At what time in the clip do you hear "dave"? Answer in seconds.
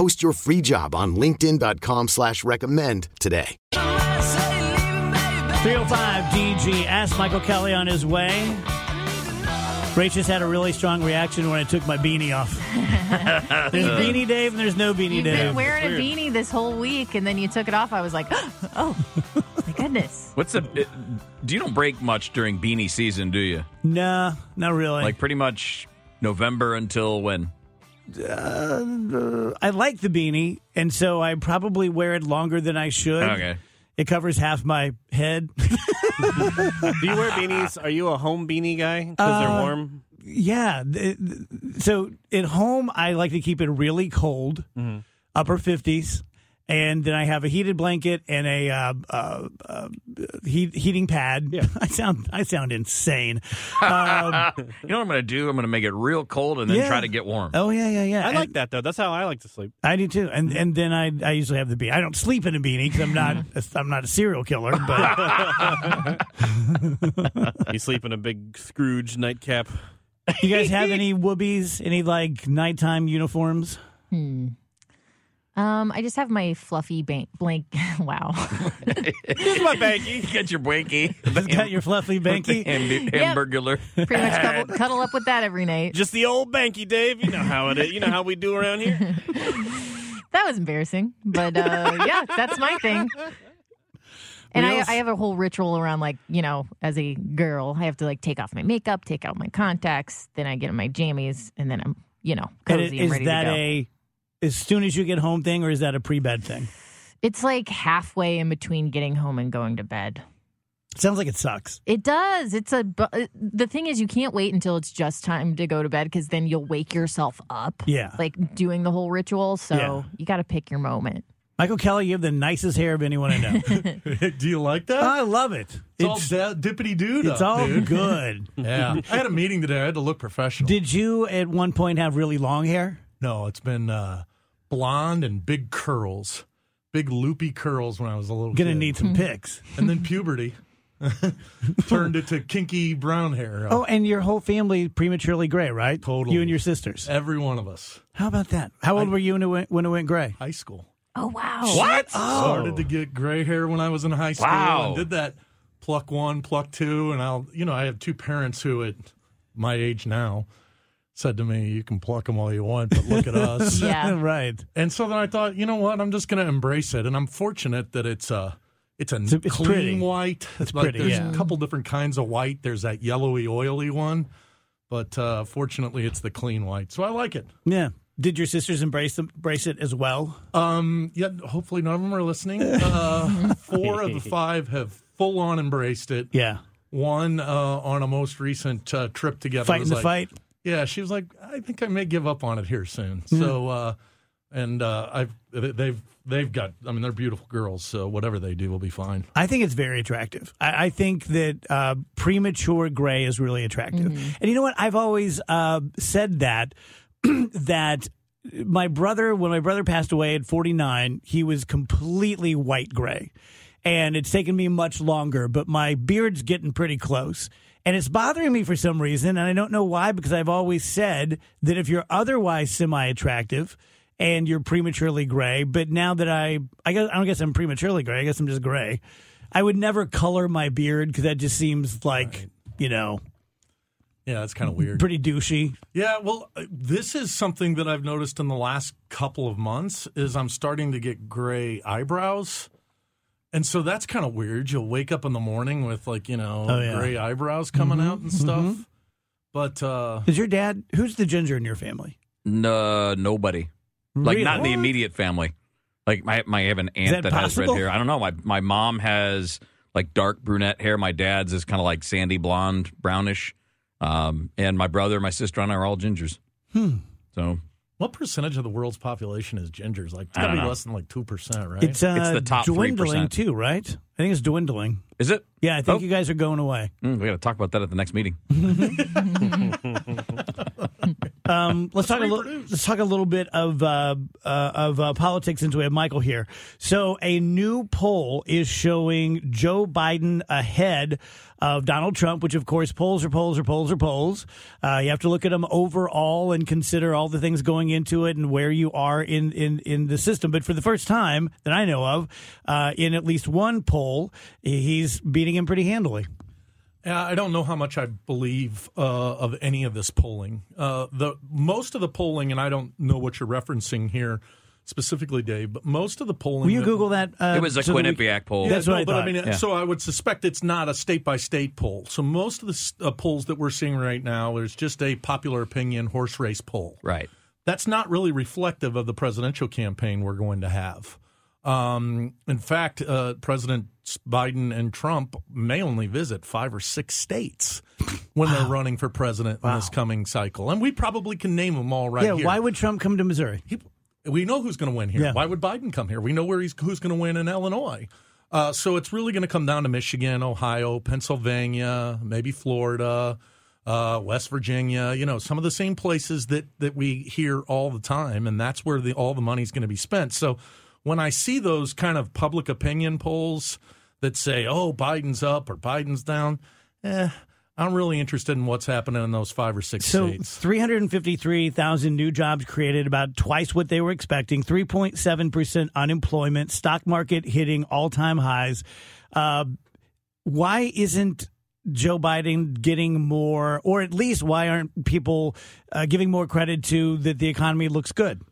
14.26-14.52, 15.24-15.48, 86.88-87.22, 315.42-315.72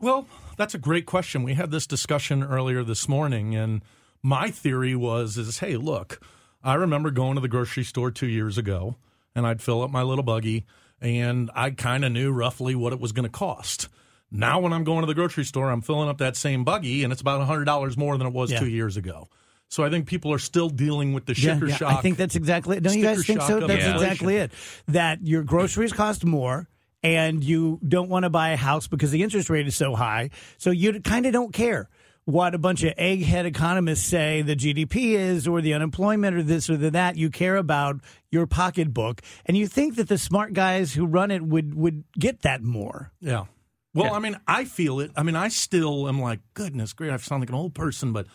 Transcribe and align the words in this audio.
Well, 0.00 0.28
that's 0.56 0.74
a 0.74 0.78
great 0.78 1.06
question. 1.06 1.42
We 1.42 1.54
had 1.54 1.72
this 1.72 1.86
discussion 1.88 2.44
earlier 2.44 2.84
this 2.84 3.08
morning, 3.08 3.56
and 3.56 3.82
my 4.22 4.50
theory 4.50 4.94
was 4.94 5.36
is 5.36 5.58
hey, 5.58 5.76
look, 5.76 6.20
I 6.62 6.74
remember 6.74 7.10
going 7.10 7.36
to 7.36 7.40
the 7.40 7.48
grocery 7.48 7.84
store 7.84 8.10
two 8.10 8.28
years 8.28 8.58
ago, 8.58 8.96
and 9.34 9.46
I'd 9.46 9.62
fill 9.62 9.82
up 9.82 9.90
my 9.90 10.02
little 10.02 10.24
buggy, 10.24 10.66
and 11.00 11.50
I 11.54 11.70
kind 11.70 12.04
of 12.04 12.12
knew 12.12 12.32
roughly 12.32 12.74
what 12.74 12.92
it 12.92 13.00
was 13.00 13.12
going 13.12 13.24
to 13.24 13.30
cost. 13.30 13.88
Now, 14.30 14.60
when 14.60 14.72
I'm 14.72 14.84
going 14.84 15.00
to 15.00 15.06
the 15.06 15.14
grocery 15.14 15.44
store, 15.44 15.70
I'm 15.70 15.80
filling 15.80 16.08
up 16.08 16.18
that 16.18 16.36
same 16.36 16.62
buggy, 16.64 17.02
and 17.02 17.12
it's 17.12 17.20
about 17.20 17.44
hundred 17.46 17.64
dollars 17.64 17.96
more 17.96 18.16
than 18.16 18.26
it 18.26 18.32
was 18.32 18.50
Yeah. 18.50 18.60
two 18.60 18.68
years 18.68 18.96
ago. 18.96 19.28
So 19.68 19.84
I 19.84 19.90
think 19.90 20.06
people 20.06 20.32
are 20.32 20.38
still 20.38 20.68
dealing 20.68 21.12
with 21.12 21.26
the 21.26 21.34
sticker 21.34 21.66
yeah, 21.66 21.76
shock. 21.76 21.92
I 21.92 22.00
think 22.00 22.16
that's 22.16 22.34
exactly 22.34 22.76
it. 22.76 22.82
Don't 22.82 22.96
you 22.98 23.04
guys 23.04 23.24
think 23.24 23.40
so? 23.40 23.60
That's 23.60 23.84
exactly 23.84 24.36
it. 24.36 24.50
That 24.88 25.24
your 25.24 25.44
groceries 25.44 25.92
cost 25.92 26.24
more 26.24 26.68
and 27.04 27.42
you 27.42 27.78
don't 27.86 28.08
want 28.08 28.24
to 28.24 28.30
buy 28.30 28.50
a 28.50 28.56
house 28.56 28.88
because 28.88 29.12
the 29.12 29.22
interest 29.22 29.48
rate 29.48 29.68
is 29.68 29.76
so 29.76 29.94
high. 29.94 30.30
So 30.58 30.72
you 30.72 31.00
kind 31.00 31.24
of 31.24 31.32
don't 31.32 31.52
care 31.52 31.88
what 32.30 32.54
a 32.54 32.58
bunch 32.58 32.82
of 32.82 32.94
egghead 32.96 33.44
economists 33.44 34.04
say 34.04 34.42
the 34.42 34.56
GDP 34.56 35.12
is 35.12 35.48
or 35.48 35.60
the 35.60 35.74
unemployment 35.74 36.36
or 36.36 36.42
this 36.42 36.70
or 36.70 36.76
the 36.76 36.90
that. 36.92 37.16
You 37.16 37.30
care 37.30 37.56
about 37.56 38.00
your 38.30 38.46
pocketbook. 38.46 39.22
And 39.46 39.56
you 39.56 39.66
think 39.66 39.96
that 39.96 40.08
the 40.08 40.18
smart 40.18 40.52
guys 40.52 40.94
who 40.94 41.06
run 41.06 41.30
it 41.30 41.42
would, 41.42 41.74
would 41.74 42.04
get 42.18 42.42
that 42.42 42.62
more. 42.62 43.12
Yeah. 43.20 43.46
Well, 43.92 44.14
I 44.14 44.20
mean, 44.20 44.38
I 44.46 44.66
feel 44.66 45.00
it. 45.00 45.10
I 45.16 45.24
mean, 45.24 45.34
I 45.34 45.48
still 45.48 46.08
am 46.08 46.20
like, 46.20 46.40
goodness, 46.54 46.92
great. 46.92 47.10
I 47.10 47.16
sound 47.16 47.42
like 47.42 47.48
an 47.48 47.56
old 47.56 47.74
person, 47.74 48.12
but 48.12 48.26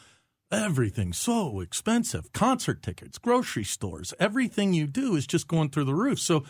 everything's 0.51 1.17
so 1.17 1.61
expensive. 1.61 2.33
Concert 2.33 2.81
tickets, 2.81 3.17
grocery 3.17 3.63
stores, 3.63 4.13
everything 4.19 4.73
you 4.73 4.85
do 4.85 5.15
is 5.15 5.25
just 5.25 5.47
going 5.47 5.69
through 5.69 5.85
the 5.85 5.95
roof. 5.95 6.19
So 6.19 6.43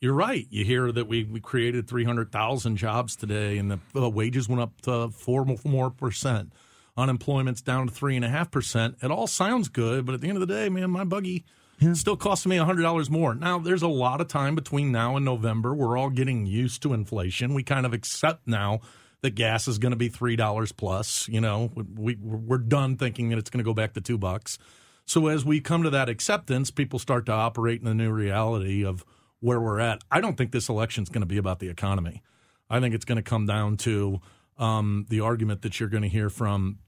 you're 0.00 0.14
right. 0.14 0.46
You 0.50 0.64
hear 0.64 0.90
that 0.90 1.06
we, 1.06 1.24
we 1.24 1.40
created 1.40 1.86
300,000 1.86 2.76
jobs 2.76 3.14
today 3.14 3.58
and 3.58 3.70
the 3.70 3.78
uh, 3.94 4.08
wages 4.08 4.48
went 4.48 4.62
up 4.62 4.80
to 4.82 5.10
four 5.10 5.44
mo- 5.44 5.58
more 5.64 5.90
percent. 5.90 6.52
Unemployment's 6.96 7.60
down 7.60 7.88
to 7.88 7.92
three 7.92 8.16
and 8.16 8.24
a 8.24 8.28
half 8.28 8.50
percent. 8.50 8.96
It 9.02 9.10
all 9.10 9.26
sounds 9.26 9.68
good, 9.68 10.06
but 10.06 10.14
at 10.14 10.20
the 10.20 10.28
end 10.28 10.40
of 10.40 10.46
the 10.46 10.54
day, 10.54 10.68
man, 10.68 10.90
my 10.90 11.04
buggy 11.04 11.44
still 11.92 12.16
costing 12.16 12.50
me 12.50 12.56
hundred 12.56 12.82
dollars 12.82 13.10
more. 13.10 13.34
Now, 13.34 13.58
there's 13.58 13.82
a 13.82 13.88
lot 13.88 14.20
of 14.20 14.28
time 14.28 14.54
between 14.54 14.92
now 14.92 15.16
and 15.16 15.24
November. 15.24 15.74
We're 15.74 15.98
all 15.98 16.10
getting 16.10 16.46
used 16.46 16.82
to 16.82 16.94
inflation. 16.94 17.54
We 17.54 17.62
kind 17.62 17.84
of 17.84 17.92
accept 17.92 18.46
now 18.46 18.80
that 19.22 19.34
gas 19.34 19.68
is 19.68 19.78
going 19.78 19.90
to 19.90 19.96
be 19.96 20.08
three 20.08 20.36
dollars 20.36 20.72
plus. 20.72 21.28
You 21.28 21.40
know, 21.40 21.70
we 21.94 22.16
we're 22.16 22.58
done 22.58 22.96
thinking 22.96 23.28
that 23.28 23.38
it's 23.38 23.50
going 23.50 23.62
to 23.62 23.68
go 23.68 23.74
back 23.74 23.92
to 23.94 24.00
two 24.00 24.18
bucks. 24.18 24.58
So 25.04 25.28
as 25.28 25.44
we 25.44 25.60
come 25.60 25.82
to 25.84 25.90
that 25.90 26.08
acceptance, 26.08 26.70
people 26.70 26.98
start 26.98 27.26
to 27.26 27.32
operate 27.32 27.80
in 27.80 27.84
the 27.86 27.94
new 27.94 28.10
reality 28.10 28.84
of 28.84 29.04
where 29.40 29.60
we're 29.60 29.78
at. 29.78 30.02
I 30.10 30.20
don't 30.20 30.36
think 30.36 30.50
this 30.50 30.68
election 30.68 31.02
is 31.02 31.08
going 31.08 31.20
to 31.20 31.26
be 31.26 31.36
about 31.36 31.60
the 31.60 31.68
economy. 31.68 32.22
I 32.68 32.80
think 32.80 32.94
it's 32.94 33.04
going 33.04 33.16
to 33.16 33.22
come 33.22 33.46
down 33.46 33.76
to 33.78 34.20
um, 34.58 35.06
the 35.08 35.20
argument 35.20 35.62
that 35.62 35.78
you're 35.78 35.88
going 35.88 36.02
to 36.02 36.08
hear 36.08 36.28
from 36.28 36.78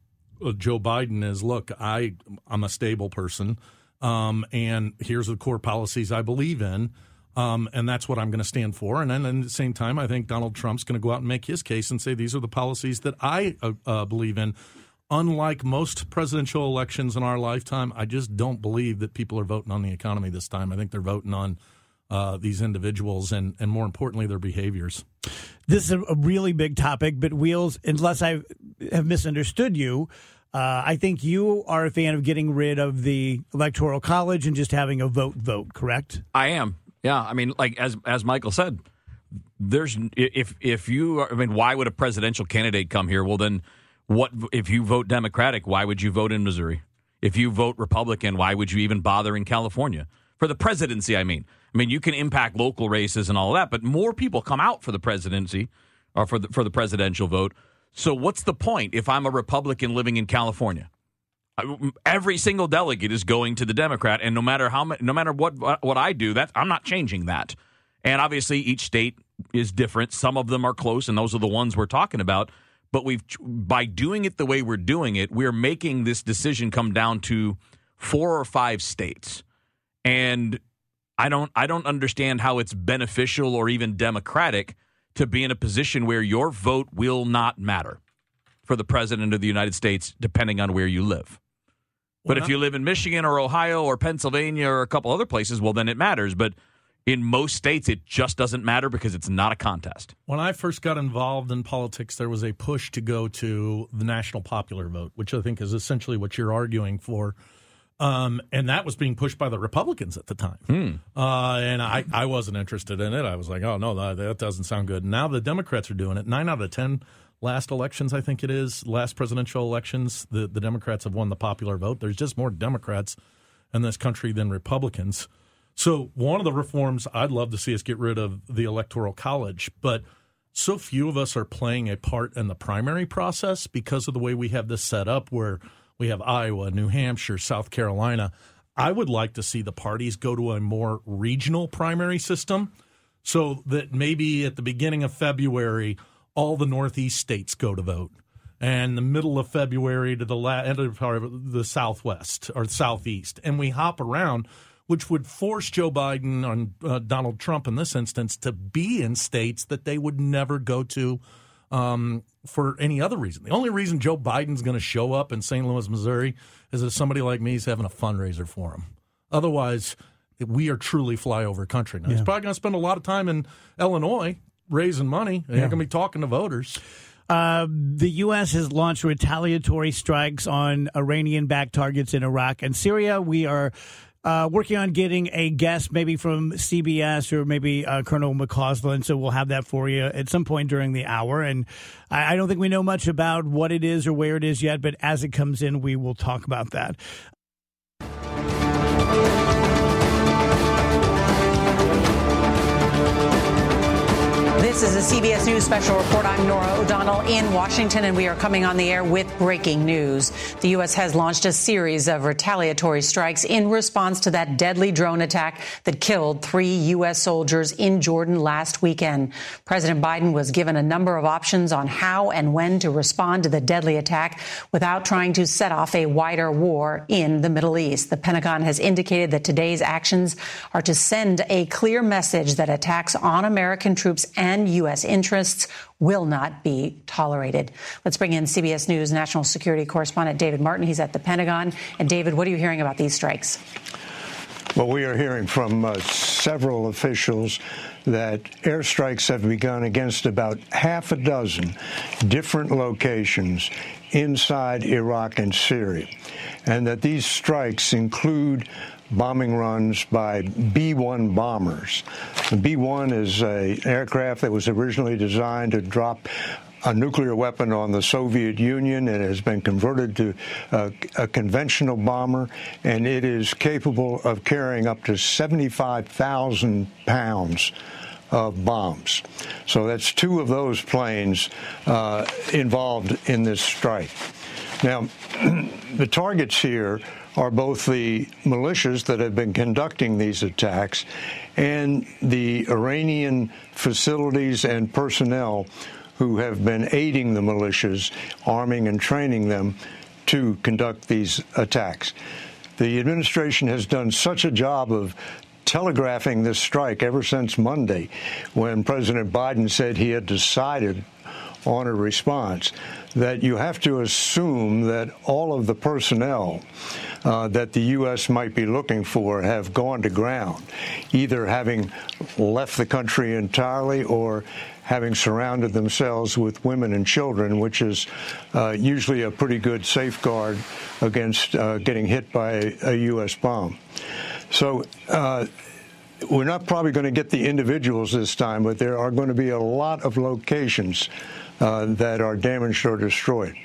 Joe 0.57 0.78
Biden 0.78 1.25
is, 1.25 1.42
look, 1.42 1.71
I 1.80 2.14
I'm 2.47 2.64
a 2.64 2.68
stable 2.68 3.11
person, 3.11 3.59
um, 4.00 4.45
and 4.52 4.95
here's 5.00 5.26
the 5.26 5.37
core 5.37 5.59
policies 5.59 6.12
I 6.12 6.23
believe 6.23 6.62
in, 6.62 6.90
um, 7.37 7.68
and 7.73 7.88
that's 7.88 8.09
what 8.09 8.18
I'm 8.18 8.30
going 8.30 8.38
to 8.38 8.45
stand 8.45 8.76
for. 8.76 9.02
And 9.02 9.11
then 9.11 9.26
at 9.26 9.42
the 9.42 9.50
same 9.50 9.73
time, 9.73 9.99
I 9.99 10.07
think 10.07 10.26
Donald 10.26 10.54
Trump's 10.54 10.85
going 10.85 10.95
to 10.95 11.02
go 11.02 11.12
out 11.12 11.18
and 11.18 11.28
make 11.28 11.47
his 11.47 11.62
case 11.62 11.90
and 11.90 12.00
say 12.00 12.14
these 12.14 12.35
are 12.35 12.40
the 12.40 12.49
policies 12.49 13.00
that 13.00 13.14
I 13.21 13.57
uh, 13.62 13.73
uh, 13.87 14.04
believe 14.04 14.38
in. 14.38 14.54
Unlike 15.11 15.64
most 15.64 16.11
presidential 16.11 16.66
elections 16.66 17.16
in 17.16 17.23
our 17.23 17.38
lifetime, 17.38 17.95
I 17.97 18.04
just 18.04 18.37
don't 18.37 18.61
believe 18.61 18.99
that 18.99 19.14
people 19.14 19.40
are 19.40 19.45
voting 19.45 19.73
on 19.73 19.83
the 19.83 19.90
economy 19.90 20.28
this 20.28 20.49
time. 20.49 20.71
I 20.71 20.76
think 20.76 20.90
they're 20.90 21.00
voting 21.00 21.33
on 21.33 21.59
uh, 22.10 22.36
these 22.36 22.62
individuals 22.62 23.32
and, 23.32 23.54
and 23.58 23.70
more 23.70 23.84
importantly, 23.84 24.26
their 24.26 24.38
behaviors. 24.38 25.04
This 25.66 25.84
is 25.84 25.92
a, 25.92 26.00
a 26.02 26.14
really 26.14 26.52
big 26.52 26.76
topic, 26.76 27.14
but 27.18 27.34
Wheels, 27.34 27.78
unless 27.84 28.22
I 28.22 28.40
have 28.90 29.06
misunderstood 29.06 29.76
you, 29.76 30.08
uh, 30.54 30.82
I 30.84 30.96
think 30.96 31.22
you 31.22 31.64
are 31.66 31.84
a 31.84 31.90
fan 31.90 32.14
of 32.14 32.22
getting 32.22 32.54
rid 32.54 32.78
of 32.78 33.02
the 33.02 33.40
electoral 33.52 34.00
college 34.00 34.46
and 34.46 34.56
just 34.56 34.72
having 34.72 35.02
a 35.02 35.08
vote 35.08 35.34
vote, 35.34 35.74
correct? 35.74 36.22
I 36.34 36.48
am. 36.48 36.76
Yeah, 37.02 37.20
I 37.20 37.34
mean, 37.34 37.52
like 37.58 37.78
as 37.78 37.96
as 38.06 38.24
Michael 38.24 38.50
said, 38.50 38.78
there's 39.60 39.98
if 40.16 40.54
if 40.60 40.88
you 40.88 41.20
are, 41.20 41.30
I 41.30 41.34
mean, 41.36 41.52
why 41.52 41.74
would 41.74 41.86
a 41.86 41.90
presidential 41.90 42.46
candidate 42.46 42.88
come 42.88 43.08
here? 43.08 43.22
Well, 43.22 43.36
then 43.36 43.62
what 44.06 44.32
if 44.50 44.70
you 44.70 44.84
vote 44.84 45.06
Democratic? 45.06 45.66
Why 45.66 45.84
would 45.84 46.00
you 46.00 46.10
vote 46.10 46.32
in 46.32 46.44
Missouri? 46.44 46.80
If 47.20 47.36
you 47.36 47.50
vote 47.50 47.76
Republican, 47.78 48.36
why 48.36 48.54
would 48.54 48.72
you 48.72 48.78
even 48.78 49.00
bother 49.00 49.36
in 49.36 49.44
California 49.44 50.06
for 50.38 50.48
the 50.48 50.54
presidency? 50.54 51.14
I 51.14 51.24
mean, 51.24 51.44
I 51.75 51.78
mean, 51.78 51.90
you 51.90 52.00
can 52.00 52.14
impact 52.14 52.56
local 52.56 52.88
races 52.88 53.28
and 53.28 53.37
all 53.37 53.52
that, 53.52 53.70
but 53.70 53.82
more 53.82 54.12
people 54.12 54.40
come 54.42 54.60
out 54.60 54.82
for 54.82 54.92
the 54.92 54.98
presidency 54.98 55.68
or 56.14 56.26
for 56.26 56.38
the 56.38 56.48
for 56.48 56.64
the 56.64 56.70
presidential 56.70 57.28
vote. 57.28 57.52
So 57.92 58.14
what's 58.14 58.42
the 58.42 58.54
point 58.54 58.94
if 58.94 59.08
I'm 59.08 59.26
a 59.26 59.30
Republican 59.30 59.94
living 59.94 60.16
in 60.16 60.26
California? 60.26 60.90
Uh, 61.56 61.90
Every 62.06 62.38
single 62.38 62.68
delegate 62.68 63.12
is 63.12 63.25
going 63.25 63.54
to 63.56 63.66
the 63.66 63.75
Democrat, 63.75 64.20
and 64.22 64.34
no 64.34 64.42
matter 64.42 64.70
how, 64.70 64.84
no 65.00 65.12
matter 65.12 65.32
what 65.32 65.82
what 65.82 65.98
I 65.98 66.12
do, 66.12 66.34
that 66.34 66.50
I'm 66.54 66.68
not 66.68 66.84
changing 66.84 67.26
that. 67.26 67.54
And 68.04 68.20
obviously, 68.20 68.60
each 68.60 68.82
state 68.82 69.18
is 69.52 69.72
different. 69.72 70.12
Some 70.12 70.37
of 70.37 70.46
them 70.46 70.64
are 70.64 70.75
close, 70.75 71.08
and 71.08 71.18
those 71.18 71.34
are 71.34 71.40
the 71.40 71.48
ones 71.48 71.76
we're 71.76 71.87
talking 71.87 72.20
about. 72.20 72.50
But 72.92 73.04
we've 73.04 73.22
by 73.40 73.84
doing 73.84 74.25
it 74.25 74.38
the 74.38 74.46
way 74.46 74.62
we're 74.62 74.76
doing 74.76 75.16
it, 75.16 75.30
we're 75.30 75.52
making 75.52 76.04
this 76.04 76.22
decision 76.22 76.70
come 76.70 76.92
down 76.92 77.20
to 77.20 77.56
four 77.96 78.38
or 78.38 78.44
five 78.44 78.80
states, 78.80 79.42
and 80.04 80.60
I 81.18 81.28
don't 81.28 81.50
I 81.54 81.66
don't 81.66 81.87
understand 81.87 82.40
how 82.40 82.58
it's 82.58 82.72
beneficial 82.72 83.54
or 83.54 83.68
even 83.68 83.96
democratic 83.96 84.76
to 85.14 85.26
be 85.26 85.42
in 85.42 85.50
a 85.50 85.56
position 85.56 86.06
where 86.06 86.22
your 86.22 86.50
vote 86.50 86.88
will 86.92 87.25
not 87.25 87.58
matter 87.58 88.00
for 88.64 88.76
the 88.76 88.84
president 88.84 89.34
of 89.34 89.40
the 89.40 89.46
United 89.46 89.75
States, 89.75 90.14
depending 90.20 90.60
on 90.60 90.72
where 90.72 90.87
you 90.87 91.02
live. 91.02 91.40
But 92.25 92.37
Well, 92.37 92.44
if 92.44 92.48
you 92.48 92.58
live 92.58 92.75
in 92.75 92.84
Michigan 92.84 93.25
or 93.25 93.40
Ohio 93.40 93.82
or 93.82 93.96
Pennsylvania 93.96 94.68
or 94.68 94.82
a 94.82 94.87
couple 94.87 95.10
other 95.10 95.26
places, 95.26 95.60
well, 95.60 95.72
then 95.72 95.88
it 95.88 95.96
matters. 95.96 96.34
But 96.34 96.52
in 97.06 97.25
most 97.25 97.56
states, 97.56 97.88
it 97.88 98.04
just 98.04 98.37
doesn't 98.37 98.64
matter 98.64 98.90
because 98.90 99.14
it's 99.14 99.30
not 99.30 99.50
a 99.50 99.56
contest. 99.56 100.14
When 100.26 100.38
I 100.38 100.52
first 100.52 100.82
got 100.82 100.98
involved 100.98 101.50
in 101.50 101.62
politics, 101.62 102.16
there 102.16 102.28
was 102.28 102.44
a 102.44 102.52
push 102.52 102.90
to 102.90 103.00
go 103.00 103.28
to 103.28 103.88
the 103.92 104.04
national 104.04 104.42
popular 104.42 104.88
vote, 104.88 105.12
which 105.14 105.32
I 105.32 105.40
think 105.40 105.60
is 105.62 105.72
essentially 105.72 106.18
what 106.18 106.37
you're 106.37 106.52
arguing 106.52 106.98
for. 106.98 107.34
Um, 108.00 108.40
and 108.52 108.68
that 108.68 108.84
was 108.84 108.94
being 108.94 109.16
pushed 109.16 109.38
by 109.38 109.48
the 109.48 109.58
Republicans 109.58 110.16
at 110.16 110.26
the 110.26 110.34
time. 110.34 110.58
Uh, 111.16 111.58
and 111.60 111.82
I, 111.82 112.04
I 112.12 112.26
wasn't 112.26 112.56
interested 112.56 113.00
in 113.00 113.12
it. 113.12 113.24
I 113.24 113.34
was 113.34 113.48
like, 113.48 113.62
oh, 113.62 113.76
no, 113.76 113.94
that, 113.94 114.16
that 114.16 114.38
doesn't 114.38 114.64
sound 114.64 114.86
good. 114.86 115.04
Now 115.04 115.26
the 115.26 115.40
Democrats 115.40 115.90
are 115.90 115.94
doing 115.94 116.16
it. 116.16 116.26
Nine 116.26 116.48
out 116.48 116.62
of 116.62 116.70
10 116.70 117.02
last 117.40 117.70
elections, 117.70 118.12
I 118.12 118.20
think 118.20 118.44
it 118.44 118.50
is, 118.50 118.86
last 118.86 119.16
presidential 119.16 119.62
elections, 119.62 120.26
the, 120.30 120.46
the 120.46 120.60
Democrats 120.60 121.04
have 121.04 121.14
won 121.14 121.28
the 121.28 121.36
popular 121.36 121.76
vote. 121.76 122.00
There's 122.00 122.16
just 122.16 122.36
more 122.38 122.50
Democrats 122.50 123.16
in 123.72 123.82
this 123.82 123.96
country 123.96 124.32
than 124.32 124.50
Republicans. 124.50 125.28
So 125.74 126.10
one 126.14 126.40
of 126.40 126.44
the 126.44 126.52
reforms 126.52 127.06
I'd 127.14 127.30
love 127.30 127.50
to 127.50 127.58
see 127.58 127.74
us 127.74 127.82
get 127.82 127.98
rid 127.98 128.18
of 128.18 128.40
the 128.48 128.64
electoral 128.64 129.12
college, 129.12 129.70
but 129.80 130.02
so 130.52 130.76
few 130.76 131.08
of 131.08 131.16
us 131.16 131.36
are 131.36 131.44
playing 131.44 131.88
a 131.88 131.96
part 131.96 132.36
in 132.36 132.48
the 132.48 132.54
primary 132.56 133.06
process 133.06 133.68
because 133.68 134.08
of 134.08 134.14
the 134.14 134.20
way 134.20 134.34
we 134.34 134.48
have 134.48 134.66
this 134.66 134.82
set 134.82 135.06
up 135.06 135.30
where 135.30 135.60
we 135.98 136.08
have 136.08 136.22
Iowa, 136.22 136.70
New 136.70 136.88
Hampshire, 136.88 137.38
South 137.38 137.70
Carolina. 137.70 138.30
I 138.76 138.92
would 138.92 139.08
like 139.08 139.34
to 139.34 139.42
see 139.42 139.62
the 139.62 139.72
parties 139.72 140.14
go 140.14 140.36
to 140.36 140.52
a 140.52 140.60
more 140.60 141.00
regional 141.04 141.66
primary 141.66 142.18
system 142.18 142.72
so 143.24 143.62
that 143.66 143.92
maybe 143.92 144.46
at 144.46 144.54
the 144.54 144.62
beginning 144.62 145.02
of 145.02 145.12
February, 145.12 145.98
all 146.36 146.56
the 146.56 146.66
Northeast 146.66 147.18
states 147.18 147.56
go 147.56 147.74
to 147.74 147.82
vote. 147.82 148.12
And 148.60 148.96
the 148.96 149.02
middle 149.02 149.38
of 149.38 149.48
February 149.48 150.16
to 150.16 150.24
the 150.24 150.36
la- 150.36 150.62
end 150.62 150.78
of 150.78 151.52
the 151.52 151.64
Southwest 151.64 152.50
or 152.54 152.64
Southeast. 152.66 153.40
And 153.42 153.58
we 153.58 153.70
hop 153.70 154.00
around, 154.00 154.46
which 154.86 155.10
would 155.10 155.26
force 155.26 155.70
Joe 155.70 155.90
Biden 155.90 156.48
and 156.48 156.74
uh, 156.84 157.00
Donald 157.00 157.40
Trump 157.40 157.66
in 157.66 157.74
this 157.74 157.94
instance 157.94 158.36
to 158.38 158.52
be 158.52 159.02
in 159.02 159.16
states 159.16 159.64
that 159.66 159.84
they 159.84 159.98
would 159.98 160.20
never 160.20 160.58
go 160.58 160.82
to 160.84 161.20
um, 161.70 162.22
for 162.48 162.76
any 162.80 163.00
other 163.00 163.16
reason. 163.16 163.44
The 163.44 163.50
only 163.50 163.70
reason 163.70 164.00
Joe 164.00 164.16
Biden's 164.16 164.62
going 164.62 164.74
to 164.74 164.80
show 164.80 165.12
up 165.12 165.32
in 165.32 165.42
St. 165.42 165.66
Louis, 165.66 165.88
Missouri, 165.88 166.34
is 166.72 166.82
if 166.82 166.92
somebody 166.92 167.22
like 167.22 167.40
me 167.40 167.54
is 167.54 167.64
having 167.66 167.84
a 167.84 167.90
fundraiser 167.90 168.48
for 168.48 168.72
him. 168.72 168.86
Otherwise, 169.30 169.96
we 170.44 170.68
are 170.70 170.76
truly 170.76 171.16
flyover 171.16 171.68
country. 171.68 172.00
Now, 172.00 172.08
he's 172.08 172.22
probably 172.22 172.42
going 172.42 172.50
to 172.50 172.54
spend 172.54 172.74
a 172.74 172.78
lot 172.78 172.96
of 172.96 173.02
time 173.02 173.28
in 173.28 173.46
Illinois 173.78 174.38
raising 174.70 175.08
money. 175.08 175.44
He's 175.46 175.56
going 175.58 175.70
to 175.70 175.76
be 175.76 175.86
talking 175.86 176.20
to 176.22 176.26
voters. 176.26 176.78
Uh, 177.28 177.66
the 177.68 178.08
U.S. 178.10 178.52
has 178.52 178.72
launched 178.72 179.04
retaliatory 179.04 179.90
strikes 179.90 180.46
on 180.46 180.88
Iranian 180.96 181.46
backed 181.46 181.74
targets 181.74 182.14
in 182.14 182.22
Iraq 182.22 182.62
and 182.62 182.74
Syria. 182.74 183.20
We 183.20 183.44
are 183.44 183.72
uh, 184.25 184.48
working 184.50 184.76
on 184.76 184.92
getting 184.92 185.30
a 185.32 185.50
guest, 185.50 185.92
maybe 185.92 186.16
from 186.16 186.52
CBS 186.52 187.32
or 187.32 187.44
maybe 187.44 187.87
uh, 187.87 188.02
Colonel 188.02 188.34
McCausland. 188.34 189.04
So 189.04 189.16
we'll 189.16 189.30
have 189.30 189.48
that 189.48 189.66
for 189.66 189.88
you 189.88 190.04
at 190.04 190.28
some 190.28 190.44
point 190.44 190.68
during 190.68 190.92
the 190.92 191.06
hour. 191.06 191.42
And 191.42 191.66
I, 192.10 192.32
I 192.32 192.37
don't 192.37 192.48
think 192.48 192.60
we 192.60 192.68
know 192.68 192.82
much 192.82 193.06
about 193.06 193.44
what 193.44 193.72
it 193.72 193.84
is 193.84 194.06
or 194.06 194.12
where 194.12 194.37
it 194.37 194.44
is 194.44 194.62
yet, 194.62 194.80
but 194.80 194.94
as 195.00 195.25
it 195.25 195.30
comes 195.30 195.62
in, 195.62 195.80
we 195.80 195.96
will 195.96 196.14
talk 196.14 196.44
about 196.44 196.70
that. 196.70 196.96
This 204.78 204.94
is 204.94 205.12
a 205.12 205.16
CBS 205.16 205.44
News 205.44 205.64
special 205.64 205.99
report. 205.99 206.25
I'm 206.25 206.47
Norah 206.47 206.78
O'Donnell 206.78 207.23
in 207.23 207.52
Washington, 207.52 208.04
and 208.04 208.16
we 208.16 208.28
are 208.28 208.37
coming 208.37 208.64
on 208.64 208.76
the 208.76 208.88
air 208.92 209.02
with 209.02 209.37
breaking 209.37 209.85
news. 209.85 210.30
The 210.61 210.68
U.S. 210.68 210.94
has 210.94 211.16
launched 211.16 211.47
a 211.47 211.52
series 211.52 212.06
of 212.06 212.25
retaliatory 212.25 213.02
strikes 213.02 213.42
in 213.42 213.70
response 213.70 214.20
to 214.20 214.30
that 214.30 214.56
deadly 214.56 214.92
drone 214.92 215.20
attack 215.20 215.62
that 215.82 216.00
killed 216.00 216.42
three 216.42 216.76
U.S. 216.90 217.20
soldiers 217.20 217.73
in 217.73 218.00
Jordan 218.00 218.38
last 218.38 218.80
weekend. 218.80 219.32
President 219.64 220.00
Biden 220.00 220.32
was 220.32 220.52
given 220.52 220.76
a 220.76 220.82
number 220.85 221.16
of 221.16 221.25
options 221.25 221.73
on 221.73 221.88
how 221.88 222.30
and 222.30 222.54
when 222.54 222.78
to 222.78 222.88
respond 222.88 223.42
to 223.42 223.49
the 223.49 223.61
deadly 223.61 223.97
attack 223.97 224.40
without 224.70 225.04
trying 225.04 225.32
to 225.32 225.47
set 225.49 225.73
off 225.73 225.92
a 225.97 226.06
wider 226.06 226.52
war 226.52 227.04
in 227.08 227.42
the 227.42 227.50
Middle 227.50 227.78
East. 227.78 228.11
The 228.11 228.16
Pentagon 228.16 228.62
has 228.62 228.78
indicated 228.78 229.32
that 229.32 229.42
today's 229.42 229.82
actions 229.82 230.37
are 230.73 230.82
to 230.82 230.94
send 230.94 231.44
a 231.49 231.66
clear 231.66 232.00
message 232.00 232.54
that 232.54 232.68
attacks 232.68 233.16
on 233.16 233.44
American 233.44 233.97
troops 233.97 234.25
and 234.37 234.67
U.S. 234.68 235.04
interests 235.04 235.68
will 235.98 236.25
not 236.25 236.62
be 236.62 237.02
tolerated. 237.06 237.72
Let's 238.04 238.16
bring 238.16 238.32
in 238.32 238.44
CBS 238.44 238.88
News 238.88 239.12
national 239.12 239.44
security 239.44 239.84
correspondent 239.84 240.38
David 240.38 240.60
Martin. 240.60 240.87
He's 240.87 241.00
at 241.00 241.12
the 241.12 241.18
Pentagon. 241.18 241.72
And 241.98 242.08
David, 242.08 242.34
what 242.34 242.46
are 242.46 242.50
you 242.50 242.56
hearing 242.56 242.80
about 242.80 242.96
these 242.96 243.14
strikes? 243.14 243.58
Well, 244.76 244.88
we 244.88 245.04
are 245.04 245.16
hearing 245.16 245.46
from 245.46 245.84
uh, 245.84 245.98
several 245.98 246.88
officials 246.88 247.58
that 248.04 248.44
airstrikes 248.62 249.28
have 249.28 249.42
begun 249.42 249.82
against 249.82 250.26
about 250.26 250.58
half 250.70 251.10
a 251.10 251.16
dozen 251.16 251.75
different 252.28 252.70
locations 252.70 253.70
inside 254.10 254.84
Iraq 254.84 255.38
and 255.38 255.54
Syria, 255.54 256.06
and 256.66 256.87
that 256.87 257.02
these 257.02 257.26
strikes 257.26 257.92
include 257.92 258.68
bombing 259.10 259.54
runs 259.54 260.04
by 260.04 260.42
B-1 260.42 261.34
bombers. 261.34 262.02
The 262.50 262.56
B-1 262.56 263.12
is 263.12 263.42
an 263.42 263.86
aircraft 263.86 264.42
that 264.42 264.52
was 264.52 264.68
originally 264.68 265.16
designed 265.16 265.72
to 265.72 265.80
drop 265.80 266.28
a 266.84 266.94
nuclear 266.94 267.34
weapon 267.34 267.72
on 267.72 267.90
the 267.90 268.02
Soviet 268.02 268.58
Union. 268.58 269.08
It 269.08 269.20
has 269.20 269.40
been 269.40 269.60
converted 269.60 270.16
to 270.16 270.34
a, 270.72 270.92
a, 271.16 271.26
conventional 271.26 271.96
bomber, 271.96 272.48
and 272.84 273.06
it 273.06 273.24
is 273.24 273.52
capable 273.54 274.20
of 274.22 274.44
carrying 274.44 274.86
up 274.86 275.02
to 275.04 275.16
75,000 275.16 276.86
pounds 277.04 277.72
of 278.30 278.64
bombs. 278.64 279.22
So 279.66 279.86
that's 279.86 280.12
two 280.12 280.40
of 280.40 280.48
those 280.48 280.80
planes 280.80 281.50
uh, 281.86 282.26
involved 282.52 283.18
in 283.28 283.42
this 283.42 283.60
strike. 283.60 284.10
Now, 284.84 285.08
the 285.96 286.06
targets 286.06 286.60
here 286.60 287.00
are 287.38 287.52
both 287.52 287.87
the 287.87 288.26
militias 288.45 289.04
that 289.04 289.21
have 289.21 289.37
been 289.37 289.52
conducting 289.52 290.18
these 290.18 290.42
attacks 290.42 291.04
and 291.57 292.04
the 292.21 292.68
Iranian 292.68 293.52
facilities 293.71 294.64
and 294.64 294.92
personnel 294.92 295.64
who 296.16 296.38
have 296.38 296.64
been 296.64 296.88
aiding 296.90 297.35
the 297.35 297.40
militias, 297.40 298.11
arming 298.45 298.88
and 298.88 299.00
training 299.00 299.49
them 299.49 299.76
to 300.26 300.57
conduct 300.64 301.07
these 301.07 301.40
attacks. 301.57 302.12
The 302.78 302.99
administration 302.99 303.68
has 303.68 303.87
done 303.87 304.11
such 304.11 304.45
a 304.45 304.50
job 304.50 304.90
of 304.90 305.14
telegraphing 305.64 306.42
this 306.42 306.59
strike 306.59 307.04
ever 307.04 307.23
since 307.23 307.57
Monday 307.57 308.09
when 308.54 308.83
President 308.83 309.33
Biden 309.33 309.71
said 309.71 309.97
he 309.97 310.11
had 310.11 310.26
decided 310.26 311.04
on 311.64 311.87
a 311.87 311.95
response 311.95 312.73
that 313.14 313.42
you 313.42 313.56
have 313.56 313.80
to 313.80 314.00
assume 314.00 314.82
that 314.82 315.10
all 315.24 315.52
of 315.52 315.66
the 315.66 315.74
personnel 315.74 316.62
uh, 317.24 317.48
that 317.48 317.72
the 317.72 317.80
U.S. 317.80 318.28
might 318.28 318.54
be 318.54 318.66
looking 318.66 319.02
for 319.04 319.42
have 319.42 319.74
gone 319.74 320.02
to 320.02 320.10
ground, 320.10 320.62
either 321.12 321.46
having 321.46 321.90
left 322.36 322.76
the 322.76 322.86
country 322.86 323.34
entirely 323.34 324.04
or 324.04 324.44
having 324.82 325.14
surrounded 325.14 325.72
themselves 325.72 326.38
with 326.38 326.64
women 326.64 326.94
and 326.94 327.06
children, 327.06 327.58
which 327.58 327.82
is 327.82 328.06
uh, 328.54 328.70
usually 328.70 329.22
a 329.22 329.30
pretty 329.30 329.58
good 329.58 329.84
safeguard 329.84 330.56
against 331.02 331.54
uh, 331.54 331.76
getting 331.78 332.06
hit 332.06 332.32
by 332.32 332.52
a, 332.52 332.76
a 332.84 332.94
U.S. 332.94 333.34
bomb. 333.34 333.76
So 334.50 334.84
uh, 335.08 335.46
we're 336.30 336.44
not 336.44 336.66
probably 336.66 336.92
going 336.92 337.04
to 337.04 337.10
get 337.10 337.30
the 337.30 337.46
individuals 337.46 338.12
this 338.12 338.34
time, 338.34 338.62
but 338.62 338.78
there 338.78 338.96
are 338.98 339.10
going 339.10 339.28
to 339.28 339.34
be 339.34 339.50
a 339.50 339.58
lot 339.58 340.02
of 340.02 340.16
locations 340.16 341.10
uh, 341.60 341.86
that 341.86 342.20
are 342.20 342.36
damaged 342.36 342.84
or 342.86 342.96
destroyed. 342.96 343.56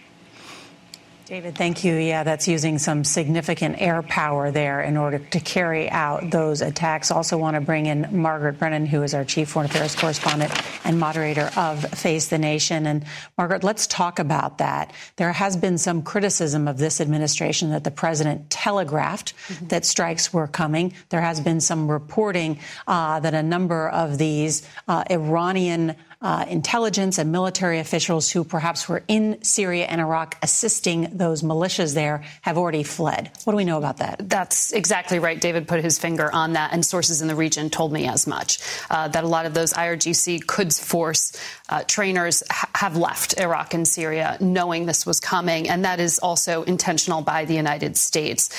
David, 1.25 1.55
thank 1.55 1.85
you. 1.85 1.95
Yeah, 1.95 2.23
that's 2.23 2.49
using 2.49 2.77
some 2.77 3.05
significant 3.05 3.81
air 3.81 4.03
power 4.03 4.51
there 4.51 4.81
in 4.81 4.97
order 4.97 5.19
to 5.19 5.39
carry 5.39 5.89
out 5.89 6.29
those 6.29 6.61
attacks. 6.61 7.11
Also, 7.11 7.37
want 7.37 7.55
to 7.55 7.61
bring 7.61 7.85
in 7.85 8.07
Margaret 8.11 8.59
Brennan, 8.59 8.85
who 8.85 9.01
is 9.03 9.13
our 9.13 9.23
chief 9.23 9.49
foreign 9.49 9.69
affairs 9.69 9.95
correspondent 9.95 10.51
and 10.85 10.99
moderator 10.99 11.49
of 11.55 11.81
Face 11.91 12.27
the 12.27 12.37
Nation. 12.37 12.85
And 12.85 13.05
Margaret, 13.37 13.63
let's 13.63 13.87
talk 13.87 14.19
about 14.19 14.57
that. 14.57 14.91
There 15.15 15.31
has 15.31 15.55
been 15.55 15.77
some 15.77 16.03
criticism 16.03 16.67
of 16.67 16.77
this 16.77 16.99
administration 16.99 17.69
that 17.69 17.85
the 17.85 17.91
president 17.91 18.49
telegraphed 18.49 19.33
mm-hmm. 19.47 19.67
that 19.67 19.85
strikes 19.85 20.33
were 20.33 20.47
coming. 20.47 20.93
There 21.07 21.21
has 21.21 21.39
been 21.39 21.61
some 21.61 21.89
reporting 21.89 22.59
uh, 22.85 23.21
that 23.21 23.33
a 23.33 23.41
number 23.41 23.87
of 23.87 24.17
these 24.17 24.67
uh, 24.89 25.05
Iranian 25.09 25.95
uh, 26.23 26.45
intelligence 26.47 27.17
and 27.17 27.31
military 27.31 27.79
officials 27.79 28.31
who 28.31 28.45
perhaps 28.45 28.87
were 28.87 29.03
in 29.09 29.43
Syria 29.43 29.85
and 29.85 29.99
Iraq 29.99 30.37
assisting 30.41 31.09
those 31.17 31.43
militias 31.43 31.93
there 31.93 32.23
have 32.41 32.57
already 32.57 32.83
fled. 32.83 33.29
What 33.43 33.51
do 33.51 33.57
we 33.57 33.65
know 33.65 33.77
about 33.77 33.97
that? 33.97 34.29
That's 34.29 34.71
exactly 34.71 35.19
right. 35.19 35.39
David 35.39 35.67
put 35.67 35.83
his 35.83 35.99
finger 35.99 36.33
on 36.33 36.53
that, 36.53 36.71
and 36.71 36.85
sources 36.85 37.21
in 37.21 37.27
the 37.27 37.35
region 37.35 37.69
told 37.69 37.91
me 37.91 38.07
as 38.07 38.25
much. 38.25 38.59
Uh, 38.89 39.09
that 39.09 39.25
a 39.25 39.27
lot 39.27 39.45
of 39.45 39.53
those 39.53 39.73
IRGC 39.73 40.47
Quds 40.47 40.79
Force 40.79 41.37
uh, 41.67 41.83
trainers 41.83 42.41
ha- 42.49 42.69
have 42.75 42.95
left 42.95 43.37
Iraq 43.37 43.73
and 43.73 43.85
Syria 43.85 44.37
knowing 44.39 44.85
this 44.85 45.05
was 45.05 45.19
coming, 45.19 45.69
and 45.69 45.83
that 45.83 45.99
is 45.99 46.19
also 46.19 46.63
intentional 46.63 47.21
by 47.21 47.43
the 47.43 47.53
United 47.53 47.97
States. 47.97 48.49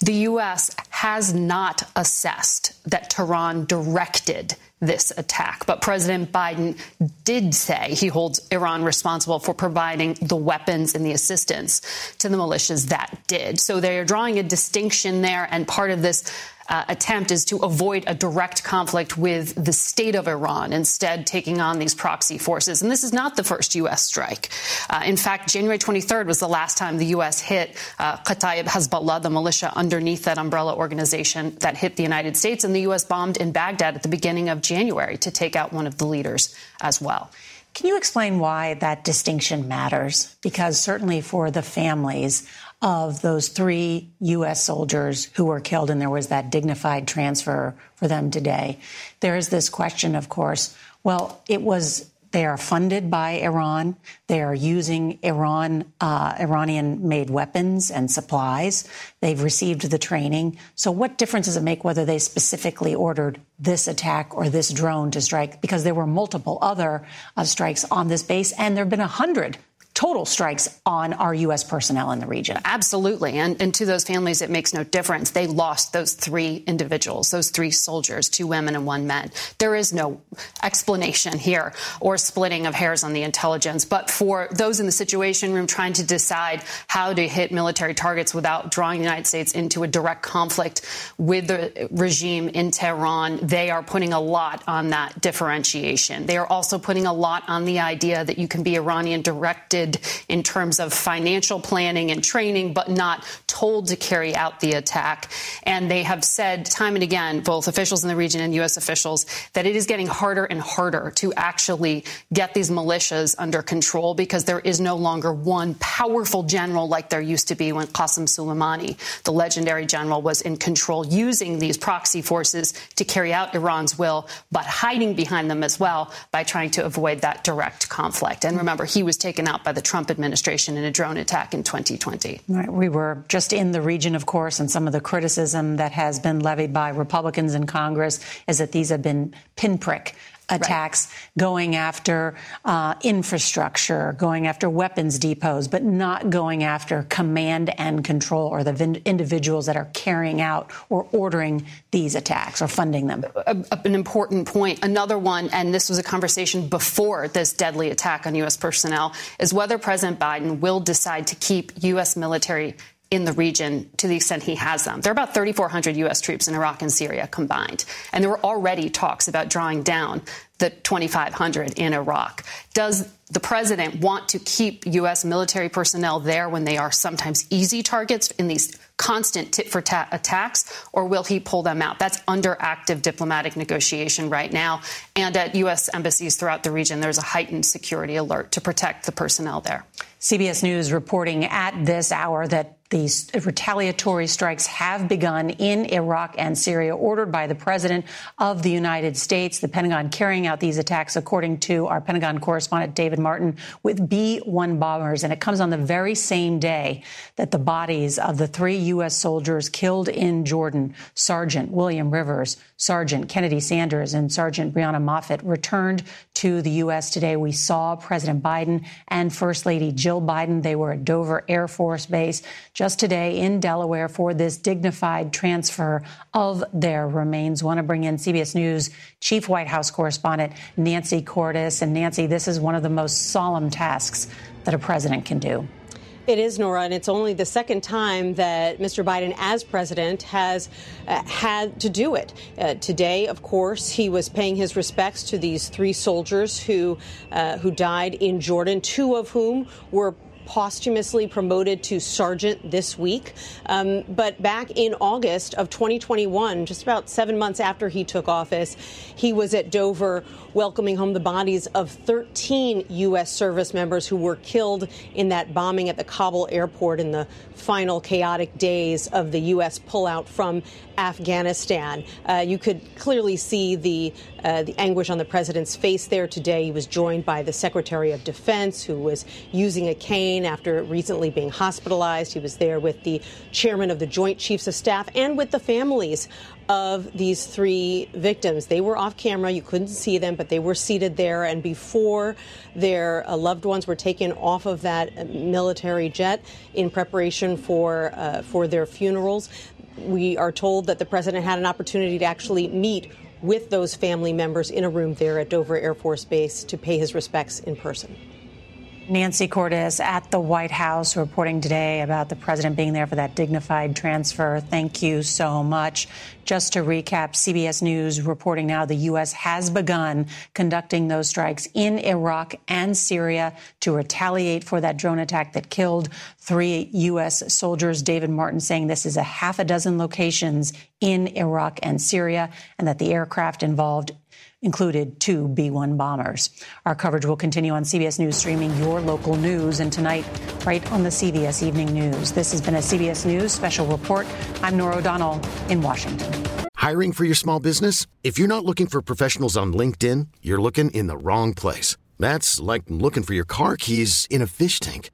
The 0.00 0.14
U.S. 0.14 0.74
has 0.88 1.34
not 1.34 1.82
assessed 1.94 2.82
that 2.90 3.10
Tehran 3.10 3.66
directed 3.66 4.56
this 4.80 5.12
attack. 5.16 5.66
But 5.66 5.82
President 5.82 6.32
Biden 6.32 6.78
did 7.24 7.54
say 7.54 7.94
he 7.94 8.08
holds 8.08 8.46
Iran 8.50 8.82
responsible 8.82 9.38
for 9.38 9.54
providing 9.54 10.14
the 10.22 10.36
weapons 10.36 10.94
and 10.94 11.04
the 11.04 11.12
assistance 11.12 11.82
to 12.18 12.28
the 12.28 12.36
militias 12.36 12.88
that 12.88 13.18
did. 13.26 13.60
So 13.60 13.80
they 13.80 13.98
are 13.98 14.04
drawing 14.04 14.38
a 14.38 14.42
distinction 14.42 15.22
there, 15.22 15.46
and 15.50 15.68
part 15.68 15.90
of 15.90 16.02
this 16.02 16.32
uh, 16.70 16.84
attempt 16.88 17.32
is 17.32 17.44
to 17.46 17.58
avoid 17.58 18.04
a 18.06 18.14
direct 18.14 18.62
conflict 18.62 19.18
with 19.18 19.62
the 19.62 19.72
state 19.72 20.14
of 20.14 20.28
Iran, 20.28 20.72
instead 20.72 21.26
taking 21.26 21.60
on 21.60 21.78
these 21.78 21.94
proxy 21.94 22.38
forces. 22.38 22.80
And 22.80 22.90
this 22.90 23.02
is 23.02 23.12
not 23.12 23.36
the 23.36 23.44
first 23.44 23.74
U.S. 23.74 24.04
strike. 24.04 24.48
Uh, 24.88 25.02
in 25.04 25.16
fact, 25.16 25.52
January 25.52 25.78
23rd 25.78 26.26
was 26.26 26.38
the 26.38 26.48
last 26.48 26.78
time 26.78 26.96
the 26.96 27.06
U.S. 27.06 27.40
hit 27.40 27.76
uh, 27.98 28.16
Kataib 28.18 28.66
Hezbollah, 28.66 29.20
the 29.20 29.30
militia 29.30 29.72
underneath 29.74 30.24
that 30.24 30.38
umbrella 30.38 30.76
organization 30.76 31.56
that 31.56 31.76
hit 31.76 31.96
the 31.96 32.04
United 32.04 32.36
States. 32.36 32.62
And 32.62 32.74
the 32.74 32.82
U.S. 32.82 33.04
bombed 33.04 33.36
in 33.36 33.50
Baghdad 33.50 33.96
at 33.96 34.02
the 34.02 34.08
beginning 34.08 34.48
of 34.48 34.62
January 34.62 35.18
to 35.18 35.30
take 35.30 35.56
out 35.56 35.72
one 35.72 35.88
of 35.88 35.98
the 35.98 36.06
leaders 36.06 36.54
as 36.80 37.00
well. 37.00 37.30
Can 37.74 37.86
you 37.86 37.96
explain 37.96 38.38
why 38.38 38.74
that 38.74 39.04
distinction 39.04 39.68
matters? 39.68 40.34
Because 40.42 40.78
certainly 40.78 41.20
for 41.20 41.50
the 41.50 41.62
families 41.62 42.48
of 42.82 43.20
those 43.20 43.48
three 43.48 44.10
U.S. 44.20 44.62
soldiers 44.62 45.26
who 45.34 45.46
were 45.46 45.60
killed, 45.60 45.90
and 45.90 46.00
there 46.00 46.10
was 46.10 46.28
that 46.28 46.50
dignified 46.50 47.06
transfer 47.06 47.74
for 47.94 48.08
them 48.08 48.30
today. 48.30 48.78
There 49.20 49.36
is 49.36 49.48
this 49.48 49.68
question, 49.68 50.14
of 50.14 50.28
course. 50.28 50.76
Well, 51.02 51.42
it 51.48 51.62
was 51.62 52.10
they 52.32 52.46
are 52.46 52.56
funded 52.56 53.10
by 53.10 53.40
Iran. 53.40 53.96
They 54.28 54.40
are 54.40 54.54
using 54.54 55.18
Iran, 55.22 55.92
uh, 56.00 56.36
Iranian-made 56.38 57.28
weapons 57.28 57.90
and 57.90 58.08
supplies. 58.08 58.88
They've 59.20 59.42
received 59.42 59.90
the 59.90 59.98
training. 59.98 60.58
So, 60.76 60.92
what 60.92 61.18
difference 61.18 61.46
does 61.46 61.56
it 61.56 61.62
make 61.62 61.82
whether 61.82 62.04
they 62.04 62.20
specifically 62.20 62.94
ordered 62.94 63.40
this 63.58 63.88
attack 63.88 64.36
or 64.36 64.48
this 64.48 64.70
drone 64.70 65.10
to 65.10 65.20
strike? 65.20 65.60
Because 65.60 65.82
there 65.82 65.94
were 65.94 66.06
multiple 66.06 66.58
other 66.62 67.04
uh, 67.36 67.44
strikes 67.44 67.84
on 67.90 68.06
this 68.06 68.22
base, 68.22 68.52
and 68.52 68.76
there 68.76 68.84
have 68.84 68.90
been 68.90 69.00
a 69.00 69.08
hundred 69.08 69.58
total 70.00 70.24
strikes 70.24 70.80
on 70.86 71.12
our 71.12 71.34
U.S. 71.34 71.62
personnel 71.62 72.10
in 72.12 72.20
the 72.20 72.26
region. 72.26 72.56
Absolutely. 72.64 73.36
And, 73.36 73.60
and 73.60 73.74
to 73.74 73.84
those 73.84 74.02
families, 74.02 74.40
it 74.40 74.48
makes 74.48 74.72
no 74.72 74.82
difference. 74.82 75.32
They 75.32 75.46
lost 75.46 75.92
those 75.92 76.14
three 76.14 76.64
individuals, 76.66 77.30
those 77.30 77.50
three 77.50 77.70
soldiers, 77.70 78.30
two 78.30 78.46
women 78.46 78.74
and 78.76 78.86
one 78.86 79.06
man. 79.06 79.30
There 79.58 79.74
is 79.74 79.92
no 79.92 80.22
explanation 80.62 81.36
here 81.36 81.74
or 82.00 82.16
splitting 82.16 82.66
of 82.66 82.72
hairs 82.72 83.04
on 83.04 83.12
the 83.12 83.24
intelligence. 83.24 83.84
But 83.84 84.10
for 84.10 84.48
those 84.52 84.80
in 84.80 84.86
the 84.86 84.92
Situation 84.92 85.52
Room 85.52 85.66
trying 85.66 85.92
to 85.92 86.02
decide 86.02 86.62
how 86.86 87.12
to 87.12 87.28
hit 87.28 87.52
military 87.52 87.92
targets 87.92 88.32
without 88.32 88.70
drawing 88.70 89.00
the 89.00 89.04
United 89.04 89.26
States 89.26 89.52
into 89.52 89.82
a 89.82 89.86
direct 89.86 90.22
conflict 90.22 90.80
with 91.18 91.46
the 91.46 91.88
regime 91.90 92.48
in 92.48 92.70
Tehran, 92.70 93.36
they 93.42 93.68
are 93.68 93.82
putting 93.82 94.14
a 94.14 94.20
lot 94.20 94.62
on 94.66 94.88
that 94.88 95.20
differentiation. 95.20 96.24
They 96.24 96.38
are 96.38 96.46
also 96.46 96.78
putting 96.78 97.04
a 97.04 97.12
lot 97.12 97.42
on 97.48 97.66
the 97.66 97.80
idea 97.80 98.24
that 98.24 98.38
you 98.38 98.48
can 98.48 98.62
be 98.62 98.76
Iranian 98.76 99.20
directed 99.20 99.89
in 100.28 100.42
terms 100.42 100.80
of 100.80 100.92
financial 100.92 101.60
planning 101.60 102.10
and 102.10 102.22
training, 102.22 102.72
but 102.72 102.88
not 102.90 103.24
told 103.46 103.88
to 103.88 103.96
carry 103.96 104.34
out 104.34 104.60
the 104.60 104.72
attack. 104.72 105.30
And 105.64 105.90
they 105.90 106.02
have 106.02 106.24
said 106.24 106.66
time 106.66 106.94
and 106.94 107.02
again, 107.02 107.40
both 107.40 107.68
officials 107.68 108.04
in 108.04 108.08
the 108.08 108.16
region 108.16 108.40
and 108.40 108.54
U.S. 108.56 108.76
officials, 108.76 109.26
that 109.54 109.66
it 109.66 109.76
is 109.76 109.86
getting 109.86 110.06
harder 110.06 110.44
and 110.44 110.60
harder 110.60 111.12
to 111.16 111.32
actually 111.34 112.04
get 112.32 112.54
these 112.54 112.70
militias 112.70 113.34
under 113.38 113.62
control 113.62 114.14
because 114.14 114.44
there 114.44 114.60
is 114.60 114.80
no 114.80 114.96
longer 114.96 115.32
one 115.32 115.74
powerful 115.74 116.42
general 116.42 116.88
like 116.88 117.10
there 117.10 117.20
used 117.20 117.48
to 117.48 117.54
be 117.54 117.72
when 117.72 117.86
Qasem 117.86 118.24
Soleimani, 118.24 118.96
the 119.24 119.32
legendary 119.32 119.86
general, 119.86 120.22
was 120.22 120.40
in 120.42 120.56
control, 120.56 121.06
using 121.06 121.58
these 121.58 121.76
proxy 121.76 122.22
forces 122.22 122.72
to 122.96 123.04
carry 123.04 123.32
out 123.32 123.54
Iran's 123.54 123.98
will, 123.98 124.28
but 124.52 124.64
hiding 124.64 125.14
behind 125.14 125.50
them 125.50 125.62
as 125.62 125.78
well 125.80 126.12
by 126.30 126.44
trying 126.44 126.70
to 126.72 126.84
avoid 126.84 127.20
that 127.20 127.44
direct 127.44 127.88
conflict. 127.88 128.44
And 128.44 128.56
remember, 128.56 128.84
he 128.84 129.02
was 129.02 129.16
taken 129.16 129.46
out 129.46 129.64
by 129.64 129.69
the 129.72 129.82
Trump 129.82 130.10
administration 130.10 130.76
in 130.76 130.84
a 130.84 130.90
drone 130.90 131.16
attack 131.16 131.54
in 131.54 131.62
2020. 131.62 132.40
Right. 132.48 132.72
We 132.72 132.88
were 132.88 133.24
just 133.28 133.52
in 133.52 133.72
the 133.72 133.82
region, 133.82 134.14
of 134.14 134.26
course, 134.26 134.60
and 134.60 134.70
some 134.70 134.86
of 134.86 134.92
the 134.92 135.00
criticism 135.00 135.76
that 135.76 135.92
has 135.92 136.18
been 136.18 136.40
levied 136.40 136.72
by 136.72 136.90
Republicans 136.90 137.54
in 137.54 137.66
Congress 137.66 138.20
is 138.46 138.58
that 138.58 138.72
these 138.72 138.90
have 138.90 139.02
been 139.02 139.34
pinprick 139.56 140.14
attacks 140.50 141.08
right. 141.08 141.42
going 141.42 141.76
after 141.76 142.34
uh, 142.64 142.94
infrastructure, 143.02 144.14
going 144.18 144.46
after 144.46 144.68
weapons 144.68 145.18
depots, 145.18 145.68
but 145.68 145.82
not 145.82 146.30
going 146.30 146.64
after 146.64 147.04
command 147.04 147.72
and 147.78 148.04
control 148.04 148.48
or 148.48 148.64
the 148.64 148.72
vin- 148.72 149.02
individuals 149.04 149.66
that 149.66 149.76
are 149.76 149.88
carrying 149.92 150.40
out 150.40 150.70
or 150.88 151.06
ordering 151.12 151.66
these 151.90 152.14
attacks 152.14 152.62
or 152.62 152.68
funding 152.68 153.06
them. 153.06 153.24
A, 153.46 153.56
an 153.84 153.94
important 153.94 154.46
point. 154.46 154.80
Another 154.82 155.18
one, 155.18 155.48
and 155.50 155.72
this 155.74 155.88
was 155.88 155.98
a 155.98 156.02
conversation 156.02 156.68
before 156.68 157.28
this 157.28 157.52
deadly 157.52 157.90
attack 157.90 158.26
on 158.26 158.34
U.S. 158.36 158.56
personnel, 158.56 159.14
is 159.38 159.52
whether 159.52 159.78
President 159.78 160.18
Biden 160.18 160.60
will 160.60 160.80
decide 160.80 161.28
to 161.28 161.36
keep 161.36 161.72
U.S. 161.82 162.16
military 162.16 162.76
in 163.10 163.24
the 163.24 163.32
region 163.32 163.90
to 163.96 164.06
the 164.06 164.16
extent 164.16 164.44
he 164.44 164.54
has 164.54 164.84
them. 164.84 165.00
There 165.00 165.10
are 165.10 165.12
about 165.12 165.34
3,400 165.34 165.96
U.S. 165.96 166.20
troops 166.20 166.46
in 166.46 166.54
Iraq 166.54 166.80
and 166.80 166.92
Syria 166.92 167.26
combined. 167.26 167.84
And 168.12 168.22
there 168.22 168.30
were 168.30 168.40
already 168.40 168.88
talks 168.88 169.26
about 169.26 169.50
drawing 169.50 169.82
down 169.82 170.22
the 170.58 170.70
2,500 170.70 171.78
in 171.78 171.92
Iraq. 171.92 172.44
Does 172.72 173.10
the 173.30 173.40
president 173.40 173.96
want 173.96 174.28
to 174.30 174.38
keep 174.38 174.86
U.S. 174.86 175.24
military 175.24 175.68
personnel 175.68 176.20
there 176.20 176.48
when 176.48 176.64
they 176.64 176.76
are 176.76 176.92
sometimes 176.92 177.46
easy 177.50 177.82
targets 177.82 178.30
in 178.32 178.46
these 178.46 178.78
constant 178.96 179.52
tit 179.52 179.68
for 179.68 179.80
tat 179.80 180.08
attacks, 180.12 180.86
or 180.92 181.06
will 181.06 181.24
he 181.24 181.40
pull 181.40 181.62
them 181.62 181.80
out? 181.80 181.98
That's 181.98 182.20
under 182.28 182.56
active 182.60 183.02
diplomatic 183.02 183.56
negotiation 183.56 184.30
right 184.30 184.52
now. 184.52 184.82
And 185.16 185.36
at 185.36 185.54
U.S. 185.54 185.88
embassies 185.92 186.36
throughout 186.36 186.62
the 186.62 186.70
region, 186.70 187.00
there's 187.00 187.18
a 187.18 187.22
heightened 187.22 187.66
security 187.66 188.16
alert 188.16 188.52
to 188.52 188.60
protect 188.60 189.06
the 189.06 189.12
personnel 189.12 189.62
there. 189.62 189.86
CBS 190.20 190.62
News 190.62 190.92
reporting 190.92 191.44
at 191.46 191.86
this 191.86 192.12
hour 192.12 192.46
that 192.46 192.76
these 192.90 193.30
retaliatory 193.46 194.26
strikes 194.26 194.66
have 194.66 195.08
begun 195.08 195.50
in 195.50 195.86
Iraq 195.86 196.34
and 196.36 196.58
Syria, 196.58 196.94
ordered 196.94 197.30
by 197.30 197.46
the 197.46 197.54
President 197.54 198.04
of 198.36 198.62
the 198.64 198.70
United 198.70 199.16
States. 199.16 199.60
The 199.60 199.68
Pentagon 199.68 200.10
carrying 200.10 200.48
out 200.48 200.58
these 200.58 200.76
attacks, 200.76 201.14
according 201.14 201.60
to 201.60 201.86
our 201.86 202.00
Pentagon 202.00 202.40
correspondent 202.40 202.96
David 202.96 203.20
Martin, 203.20 203.56
with 203.84 204.08
B 204.08 204.38
1 204.38 204.80
bombers. 204.80 205.22
And 205.22 205.32
it 205.32 205.38
comes 205.38 205.60
on 205.60 205.70
the 205.70 205.78
very 205.78 206.16
same 206.16 206.58
day 206.58 207.04
that 207.36 207.52
the 207.52 207.58
bodies 207.58 208.18
of 208.18 208.38
the 208.38 208.48
three 208.48 208.76
U.S. 208.76 209.16
soldiers 209.16 209.68
killed 209.68 210.08
in 210.08 210.44
Jordan, 210.44 210.96
Sergeant 211.14 211.70
William 211.70 212.10
Rivers, 212.10 212.56
Sergeant 212.76 213.28
Kennedy 213.28 213.60
Sanders, 213.60 214.14
and 214.14 214.32
Sergeant 214.32 214.74
Breonna 214.74 215.00
Moffett, 215.00 215.40
returned 215.44 216.02
to 216.34 216.60
the 216.60 216.70
U.S. 216.70 217.10
today. 217.10 217.36
We 217.36 217.52
saw 217.52 217.94
President 217.94 218.42
Biden 218.42 218.84
and 219.06 219.32
First 219.32 219.64
Lady 219.64 219.92
Jill 219.92 220.20
Biden. 220.20 220.62
They 220.62 220.74
were 220.74 220.92
at 220.92 221.04
Dover 221.04 221.44
Air 221.48 221.68
Force 221.68 222.06
Base 222.06 222.42
just 222.80 222.98
today 222.98 223.40
in 223.40 223.60
Delaware 223.60 224.08
for 224.08 224.32
this 224.32 224.56
dignified 224.56 225.34
transfer 225.34 226.02
of 226.32 226.64
their 226.72 227.06
remains. 227.06 227.62
Want 227.62 227.76
to 227.76 227.82
bring 227.82 228.04
in 228.04 228.16
CBS 228.16 228.54
News 228.54 228.88
Chief 229.20 229.50
White 229.50 229.66
House 229.66 229.90
correspondent 229.90 230.54
Nancy 230.78 231.20
Cordes. 231.20 231.82
And 231.82 231.92
Nancy, 231.92 232.26
this 232.26 232.48
is 232.48 232.58
one 232.58 232.74
of 232.74 232.82
the 232.82 232.88
most 232.88 233.32
solemn 233.32 233.68
tasks 233.68 234.28
that 234.64 234.72
a 234.72 234.78
president 234.78 235.26
can 235.26 235.38
do. 235.38 235.68
It 236.26 236.38
is, 236.38 236.58
Norah, 236.58 236.84
and 236.84 236.94
it's 236.94 237.10
only 237.10 237.34
the 237.34 237.44
second 237.44 237.82
time 237.82 238.32
that 238.34 238.78
Mr. 238.78 239.04
Biden, 239.04 239.34
as 239.36 239.62
president, 239.62 240.22
has 240.22 240.70
uh, 241.06 241.22
had 241.24 241.80
to 241.80 241.90
do 241.90 242.14
it. 242.14 242.32
Uh, 242.56 242.74
today, 242.74 243.26
of 243.26 243.42
course, 243.42 243.90
he 243.90 244.08
was 244.08 244.30
paying 244.30 244.56
his 244.56 244.74
respects 244.74 245.24
to 245.24 245.36
these 245.36 245.68
three 245.68 245.92
soldiers 245.92 246.58
who 246.58 246.96
uh, 247.30 247.58
who 247.58 247.70
died 247.70 248.14
in 248.14 248.40
Jordan, 248.40 248.80
two 248.80 249.16
of 249.16 249.28
whom 249.28 249.66
were 249.90 250.14
posthumously 250.50 251.28
promoted 251.28 251.80
to 251.80 252.00
sergeant 252.00 252.72
this 252.72 252.98
week. 252.98 253.34
Um, 253.66 254.02
but 254.08 254.42
back 254.42 254.72
in 254.74 254.96
August 255.00 255.54
of 255.54 255.70
2021, 255.70 256.66
just 256.66 256.82
about 256.82 257.08
seven 257.08 257.38
months 257.38 257.60
after 257.60 257.88
he 257.88 258.02
took 258.02 258.26
office, 258.26 258.76
he 259.14 259.32
was 259.32 259.54
at 259.54 259.70
Dover 259.70 260.24
welcoming 260.52 260.96
home 260.96 261.12
the 261.12 261.20
bodies 261.20 261.68
of 261.68 261.88
13 261.88 262.84
U.S. 262.88 263.30
service 263.30 263.72
members 263.72 264.08
who 264.08 264.16
were 264.16 264.34
killed 264.34 264.88
in 265.14 265.28
that 265.28 265.54
bombing 265.54 265.88
at 265.88 265.96
the 265.96 266.02
Kabul 266.02 266.48
airport 266.50 266.98
in 266.98 267.12
the 267.12 267.28
final 267.54 268.00
chaotic 268.00 268.58
days 268.58 269.06
of 269.06 269.30
the 269.30 269.40
U.S. 269.54 269.78
pullout 269.78 270.26
from 270.26 270.64
Afghanistan. 270.98 272.02
Uh, 272.28 272.44
you 272.46 272.58
could 272.58 272.80
clearly 272.96 273.36
see 273.36 273.76
the 273.76 274.12
uh, 274.42 274.62
the 274.62 274.74
anguish 274.78 275.10
on 275.10 275.18
the 275.18 275.24
president's 275.24 275.76
face 275.76 276.06
there 276.06 276.26
today. 276.26 276.64
He 276.64 276.72
was 276.72 276.86
joined 276.86 277.26
by 277.26 277.42
the 277.42 277.52
Secretary 277.52 278.12
of 278.12 278.24
Defense, 278.24 278.82
who 278.82 278.98
was 278.98 279.26
using 279.52 279.88
a 279.88 279.94
cane 279.94 280.39
after 280.44 280.82
recently 280.82 281.30
being 281.30 281.50
hospitalized. 281.50 282.32
He 282.32 282.40
was 282.40 282.56
there 282.56 282.80
with 282.80 283.02
the 283.02 283.20
chairman 283.52 283.90
of 283.90 283.98
the 283.98 284.06
Joint 284.06 284.38
Chiefs 284.38 284.66
of 284.66 284.74
Staff 284.74 285.08
and 285.14 285.36
with 285.36 285.50
the 285.50 285.60
families 285.60 286.28
of 286.68 287.12
these 287.16 287.46
three 287.46 288.08
victims. 288.14 288.66
They 288.66 288.80
were 288.80 288.96
off 288.96 289.16
camera. 289.16 289.50
You 289.50 289.62
couldn't 289.62 289.88
see 289.88 290.18
them, 290.18 290.36
but 290.36 290.48
they 290.48 290.58
were 290.58 290.74
seated 290.74 291.16
there. 291.16 291.44
And 291.44 291.62
before 291.62 292.36
their 292.76 293.28
uh, 293.28 293.36
loved 293.36 293.64
ones 293.64 293.86
were 293.86 293.96
taken 293.96 294.32
off 294.32 294.66
of 294.66 294.82
that 294.82 295.28
military 295.30 296.08
jet 296.08 296.44
in 296.74 296.90
preparation 296.90 297.56
for, 297.56 298.12
uh, 298.14 298.42
for 298.42 298.68
their 298.68 298.86
funerals, 298.86 299.48
we 299.98 300.36
are 300.36 300.52
told 300.52 300.86
that 300.86 300.98
the 300.98 301.04
president 301.04 301.44
had 301.44 301.58
an 301.58 301.66
opportunity 301.66 302.18
to 302.18 302.24
actually 302.24 302.68
meet 302.68 303.12
with 303.42 303.70
those 303.70 303.94
family 303.94 304.32
members 304.32 304.70
in 304.70 304.84
a 304.84 304.90
room 304.90 305.14
there 305.14 305.38
at 305.38 305.48
Dover 305.48 305.78
Air 305.78 305.94
Force 305.94 306.24
Base 306.24 306.64
to 306.64 306.76
pay 306.78 306.98
his 306.98 307.14
respects 307.14 307.60
in 307.60 307.74
person. 307.76 308.16
Nancy 309.10 309.48
Cordes 309.48 309.98
at 309.98 310.30
the 310.30 310.38
White 310.38 310.70
House 310.70 311.16
reporting 311.16 311.60
today 311.60 312.00
about 312.00 312.28
the 312.28 312.36
president 312.36 312.76
being 312.76 312.92
there 312.92 313.08
for 313.08 313.16
that 313.16 313.34
dignified 313.34 313.96
transfer. 313.96 314.60
Thank 314.60 315.02
you 315.02 315.24
so 315.24 315.64
much. 315.64 316.06
Just 316.44 316.74
to 316.74 316.84
recap, 316.84 317.32
CBS 317.32 317.82
News 317.82 318.22
reporting 318.22 318.68
now 318.68 318.84
the 318.84 318.94
U.S. 318.94 319.32
has 319.32 319.68
begun 319.68 320.28
conducting 320.54 321.08
those 321.08 321.28
strikes 321.28 321.66
in 321.74 321.98
Iraq 321.98 322.54
and 322.68 322.96
Syria 322.96 323.56
to 323.80 323.92
retaliate 323.92 324.62
for 324.62 324.80
that 324.80 324.96
drone 324.96 325.18
attack 325.18 325.54
that 325.54 325.70
killed 325.70 326.08
three 326.38 326.88
U.S. 326.92 327.52
soldiers. 327.52 328.02
David 328.02 328.30
Martin 328.30 328.60
saying 328.60 328.86
this 328.86 329.06
is 329.06 329.16
a 329.16 329.24
half 329.24 329.58
a 329.58 329.64
dozen 329.64 329.98
locations 329.98 330.72
in 331.00 331.26
Iraq 331.36 331.80
and 331.82 332.00
Syria 332.00 332.48
and 332.78 332.86
that 332.86 333.00
the 333.00 333.12
aircraft 333.12 333.64
involved 333.64 334.12
included 334.62 335.20
two 335.20 335.48
B 335.48 335.70
1 335.70 335.96
bombers. 335.96 336.50
Our 336.84 336.94
coverage 336.94 337.24
will 337.24 337.36
continue 337.36 337.72
on 337.72 337.84
CBS 337.84 338.18
News, 338.18 338.36
streaming 338.36 338.76
your 338.76 339.00
local 339.00 339.36
news, 339.36 339.80
and 339.80 339.92
tonight, 339.92 340.24
right 340.64 340.84
on 340.92 341.02
the 341.02 341.10
CBS 341.10 341.62
Evening 341.62 341.92
News. 341.92 342.32
This 342.32 342.52
has 342.52 342.60
been 342.60 342.76
a 342.76 342.78
CBS 342.78 343.24
News 343.26 343.52
special 343.52 343.86
report. 343.86 344.26
I'm 344.62 344.76
Norah 344.76 344.96
O'Donnell 344.96 345.40
in 345.68 345.80
Washington. 345.80 346.32
Hiring 346.76 347.12
for 347.12 347.24
your 347.24 347.34
small 347.34 347.60
business? 347.60 348.06
If 348.24 348.38
you're 348.38 348.48
not 348.48 348.64
looking 348.64 348.86
for 348.86 349.02
professionals 349.02 349.56
on 349.56 349.72
LinkedIn, 349.72 350.28
you're 350.40 350.60
looking 350.60 350.90
in 350.90 351.08
the 351.08 351.16
wrong 351.16 351.52
place. 351.54 351.96
That's 352.18 352.58
like 352.60 352.84
looking 352.88 353.22
for 353.22 353.34
your 353.34 353.44
car 353.44 353.76
keys 353.76 354.26
in 354.30 354.42
a 354.42 354.46
fish 354.46 354.80
tank. 354.80 355.10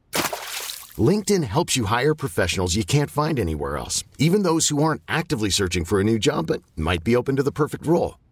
LinkedIn 0.96 1.44
helps 1.44 1.76
you 1.76 1.87
hire 1.87 2.14
professionals 2.14 2.76
you 2.76 2.85
can't 2.85 3.11
find 3.11 3.38
anywhere 3.38 3.76
else, 3.76 4.04
even 4.18 4.42
those 4.42 4.68
who 4.68 4.82
aren't 4.82 5.02
actively 5.09 5.50
searching 5.50 5.85
for 5.85 6.00
a 6.00 6.04
new 6.04 6.18
job 6.18 6.46
but 6.46 6.62
might 6.76 7.04
be 7.04 7.16
open 7.16 7.37
to 7.37 7.42
the 7.42 7.52
perfect 7.52 7.87
role. 7.87 8.16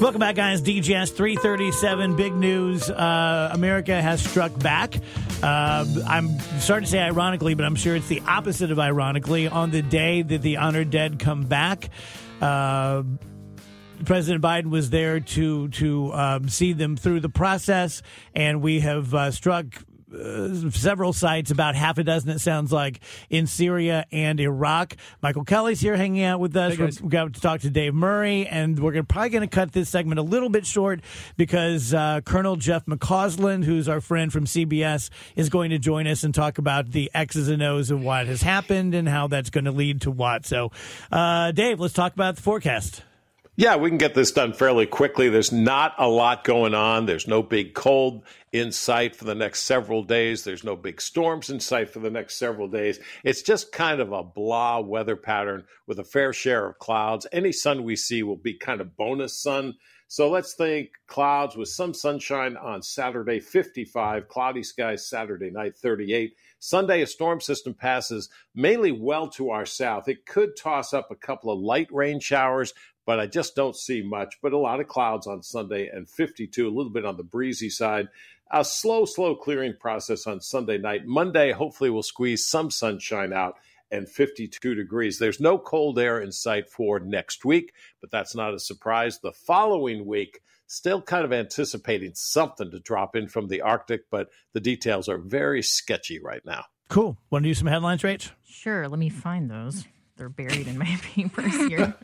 Welcome 0.00 0.20
back, 0.20 0.36
guys. 0.36 0.62
DGS 0.62 1.12
337. 1.12 2.14
Big 2.14 2.32
news. 2.32 2.88
Uh, 2.88 3.50
America 3.52 4.00
has 4.00 4.22
struck 4.22 4.56
back. 4.60 4.94
Uh, 5.42 5.84
I'm 6.06 6.38
starting 6.60 6.84
to 6.84 6.90
say 6.90 7.00
ironically, 7.00 7.54
but 7.54 7.66
I'm 7.66 7.74
sure 7.74 7.96
it's 7.96 8.06
the 8.06 8.20
opposite 8.20 8.70
of 8.70 8.78
ironically. 8.78 9.48
On 9.48 9.72
the 9.72 9.82
day 9.82 10.22
that 10.22 10.40
the 10.40 10.58
honored 10.58 10.90
dead 10.90 11.18
come 11.18 11.46
back, 11.46 11.90
uh, 12.40 13.02
President 14.04 14.40
Biden 14.42 14.70
was 14.70 14.90
there 14.90 15.18
to 15.18 15.68
to 15.68 16.14
um, 16.14 16.48
see 16.48 16.74
them 16.74 16.96
through 16.96 17.18
the 17.18 17.28
process, 17.28 18.00
and 18.36 18.62
we 18.62 18.78
have 18.78 19.12
uh, 19.12 19.32
struck 19.32 19.66
uh, 20.14 20.70
several 20.70 21.12
sites, 21.12 21.50
about 21.50 21.74
half 21.74 21.98
a 21.98 22.04
dozen, 22.04 22.30
it 22.30 22.40
sounds 22.40 22.72
like, 22.72 23.00
in 23.30 23.46
Syria 23.46 24.06
and 24.10 24.40
Iraq. 24.40 24.96
Michael 25.22 25.44
Kelly's 25.44 25.80
here 25.80 25.96
hanging 25.96 26.22
out 26.22 26.40
with 26.40 26.56
us. 26.56 26.74
Hey, 26.74 26.84
we're, 26.84 26.90
we're 27.02 27.08
going 27.08 27.32
to 27.32 27.40
talk 27.40 27.60
to 27.60 27.70
Dave 27.70 27.94
Murray, 27.94 28.46
and 28.46 28.78
we're 28.78 28.92
gonna, 28.92 29.04
probably 29.04 29.30
going 29.30 29.48
to 29.48 29.54
cut 29.54 29.72
this 29.72 29.88
segment 29.88 30.18
a 30.18 30.22
little 30.22 30.48
bit 30.48 30.66
short 30.66 31.00
because 31.36 31.92
uh, 31.92 32.20
Colonel 32.24 32.56
Jeff 32.56 32.86
McCausland, 32.86 33.64
who's 33.64 33.88
our 33.88 34.00
friend 34.00 34.32
from 34.32 34.44
CBS, 34.44 35.10
is 35.36 35.48
going 35.48 35.70
to 35.70 35.78
join 35.78 36.06
us 36.06 36.24
and 36.24 36.34
talk 36.34 36.58
about 36.58 36.90
the 36.92 37.10
X's 37.14 37.48
and 37.48 37.62
O's 37.62 37.90
of 37.90 38.02
what 38.02 38.26
has 38.26 38.42
happened 38.42 38.94
and 38.94 39.08
how 39.08 39.26
that's 39.26 39.50
going 39.50 39.64
to 39.64 39.72
lead 39.72 40.02
to 40.02 40.10
what. 40.10 40.46
So, 40.46 40.72
uh, 41.12 41.52
Dave, 41.52 41.80
let's 41.80 41.94
talk 41.94 42.14
about 42.14 42.36
the 42.36 42.42
forecast. 42.42 43.02
Yeah, 43.58 43.74
we 43.74 43.90
can 43.90 43.98
get 43.98 44.14
this 44.14 44.30
done 44.30 44.52
fairly 44.52 44.86
quickly. 44.86 45.30
There's 45.30 45.50
not 45.50 45.92
a 45.98 46.06
lot 46.06 46.44
going 46.44 46.74
on. 46.74 47.06
There's 47.06 47.26
no 47.26 47.42
big 47.42 47.74
cold 47.74 48.22
in 48.52 48.70
sight 48.70 49.16
for 49.16 49.24
the 49.24 49.34
next 49.34 49.62
several 49.62 50.04
days. 50.04 50.44
There's 50.44 50.62
no 50.62 50.76
big 50.76 51.00
storms 51.00 51.50
in 51.50 51.58
sight 51.58 51.90
for 51.90 51.98
the 51.98 52.08
next 52.08 52.36
several 52.36 52.68
days. 52.68 53.00
It's 53.24 53.42
just 53.42 53.72
kind 53.72 54.00
of 54.00 54.12
a 54.12 54.22
blah 54.22 54.78
weather 54.78 55.16
pattern 55.16 55.64
with 55.88 55.98
a 55.98 56.04
fair 56.04 56.32
share 56.32 56.68
of 56.68 56.78
clouds. 56.78 57.26
Any 57.32 57.50
sun 57.50 57.82
we 57.82 57.96
see 57.96 58.22
will 58.22 58.36
be 58.36 58.54
kind 58.54 58.80
of 58.80 58.96
bonus 58.96 59.42
sun. 59.42 59.74
So 60.06 60.30
let's 60.30 60.54
think 60.54 60.90
clouds 61.08 61.56
with 61.56 61.68
some 61.68 61.92
sunshine 61.92 62.56
on 62.56 62.80
Saturday, 62.80 63.40
55, 63.40 64.28
cloudy 64.28 64.62
skies 64.62 65.08
Saturday 65.08 65.50
night, 65.50 65.76
38. 65.76 66.32
Sunday, 66.60 67.02
a 67.02 67.06
storm 67.06 67.40
system 67.40 67.74
passes 67.74 68.30
mainly 68.54 68.90
well 68.90 69.28
to 69.30 69.50
our 69.50 69.66
south. 69.66 70.08
It 70.08 70.26
could 70.26 70.56
toss 70.56 70.94
up 70.94 71.10
a 71.10 71.16
couple 71.16 71.50
of 71.52 71.60
light 71.60 71.88
rain 71.90 72.20
showers, 72.20 72.72
but 73.08 73.18
I 73.18 73.26
just 73.26 73.56
don't 73.56 73.74
see 73.74 74.02
much. 74.02 74.34
But 74.42 74.52
a 74.52 74.58
lot 74.58 74.80
of 74.80 74.86
clouds 74.86 75.26
on 75.26 75.42
Sunday 75.42 75.88
and 75.88 76.06
52, 76.06 76.68
a 76.68 76.68
little 76.68 76.92
bit 76.92 77.06
on 77.06 77.16
the 77.16 77.22
breezy 77.22 77.70
side. 77.70 78.08
A 78.52 78.62
slow, 78.62 79.06
slow 79.06 79.34
clearing 79.34 79.72
process 79.80 80.26
on 80.26 80.42
Sunday 80.42 80.76
night. 80.76 81.06
Monday, 81.06 81.52
hopefully, 81.52 81.88
we'll 81.88 82.02
squeeze 82.02 82.44
some 82.44 82.70
sunshine 82.70 83.32
out 83.32 83.54
and 83.90 84.06
52 84.06 84.74
degrees. 84.74 85.18
There's 85.18 85.40
no 85.40 85.56
cold 85.56 85.98
air 85.98 86.20
in 86.20 86.32
sight 86.32 86.68
for 86.68 87.00
next 87.00 87.46
week, 87.46 87.72
but 88.02 88.10
that's 88.10 88.34
not 88.34 88.52
a 88.52 88.58
surprise. 88.58 89.20
The 89.20 89.32
following 89.32 90.04
week, 90.04 90.42
still 90.66 91.00
kind 91.00 91.24
of 91.24 91.32
anticipating 91.32 92.12
something 92.14 92.70
to 92.70 92.78
drop 92.78 93.16
in 93.16 93.26
from 93.28 93.48
the 93.48 93.62
Arctic, 93.62 94.02
but 94.10 94.28
the 94.52 94.60
details 94.60 95.08
are 95.08 95.16
very 95.16 95.62
sketchy 95.62 96.20
right 96.20 96.44
now. 96.44 96.66
Cool. 96.90 97.16
Want 97.30 97.44
to 97.44 97.48
do 97.48 97.54
some 97.54 97.68
headlines, 97.68 98.02
Rach? 98.02 98.32
Sure. 98.44 98.86
Let 98.86 98.98
me 98.98 99.08
find 99.08 99.50
those. 99.50 99.86
They're 100.18 100.28
buried 100.28 100.66
in 100.66 100.76
my 100.76 100.84
papers 101.02 101.54
here. 101.68 101.94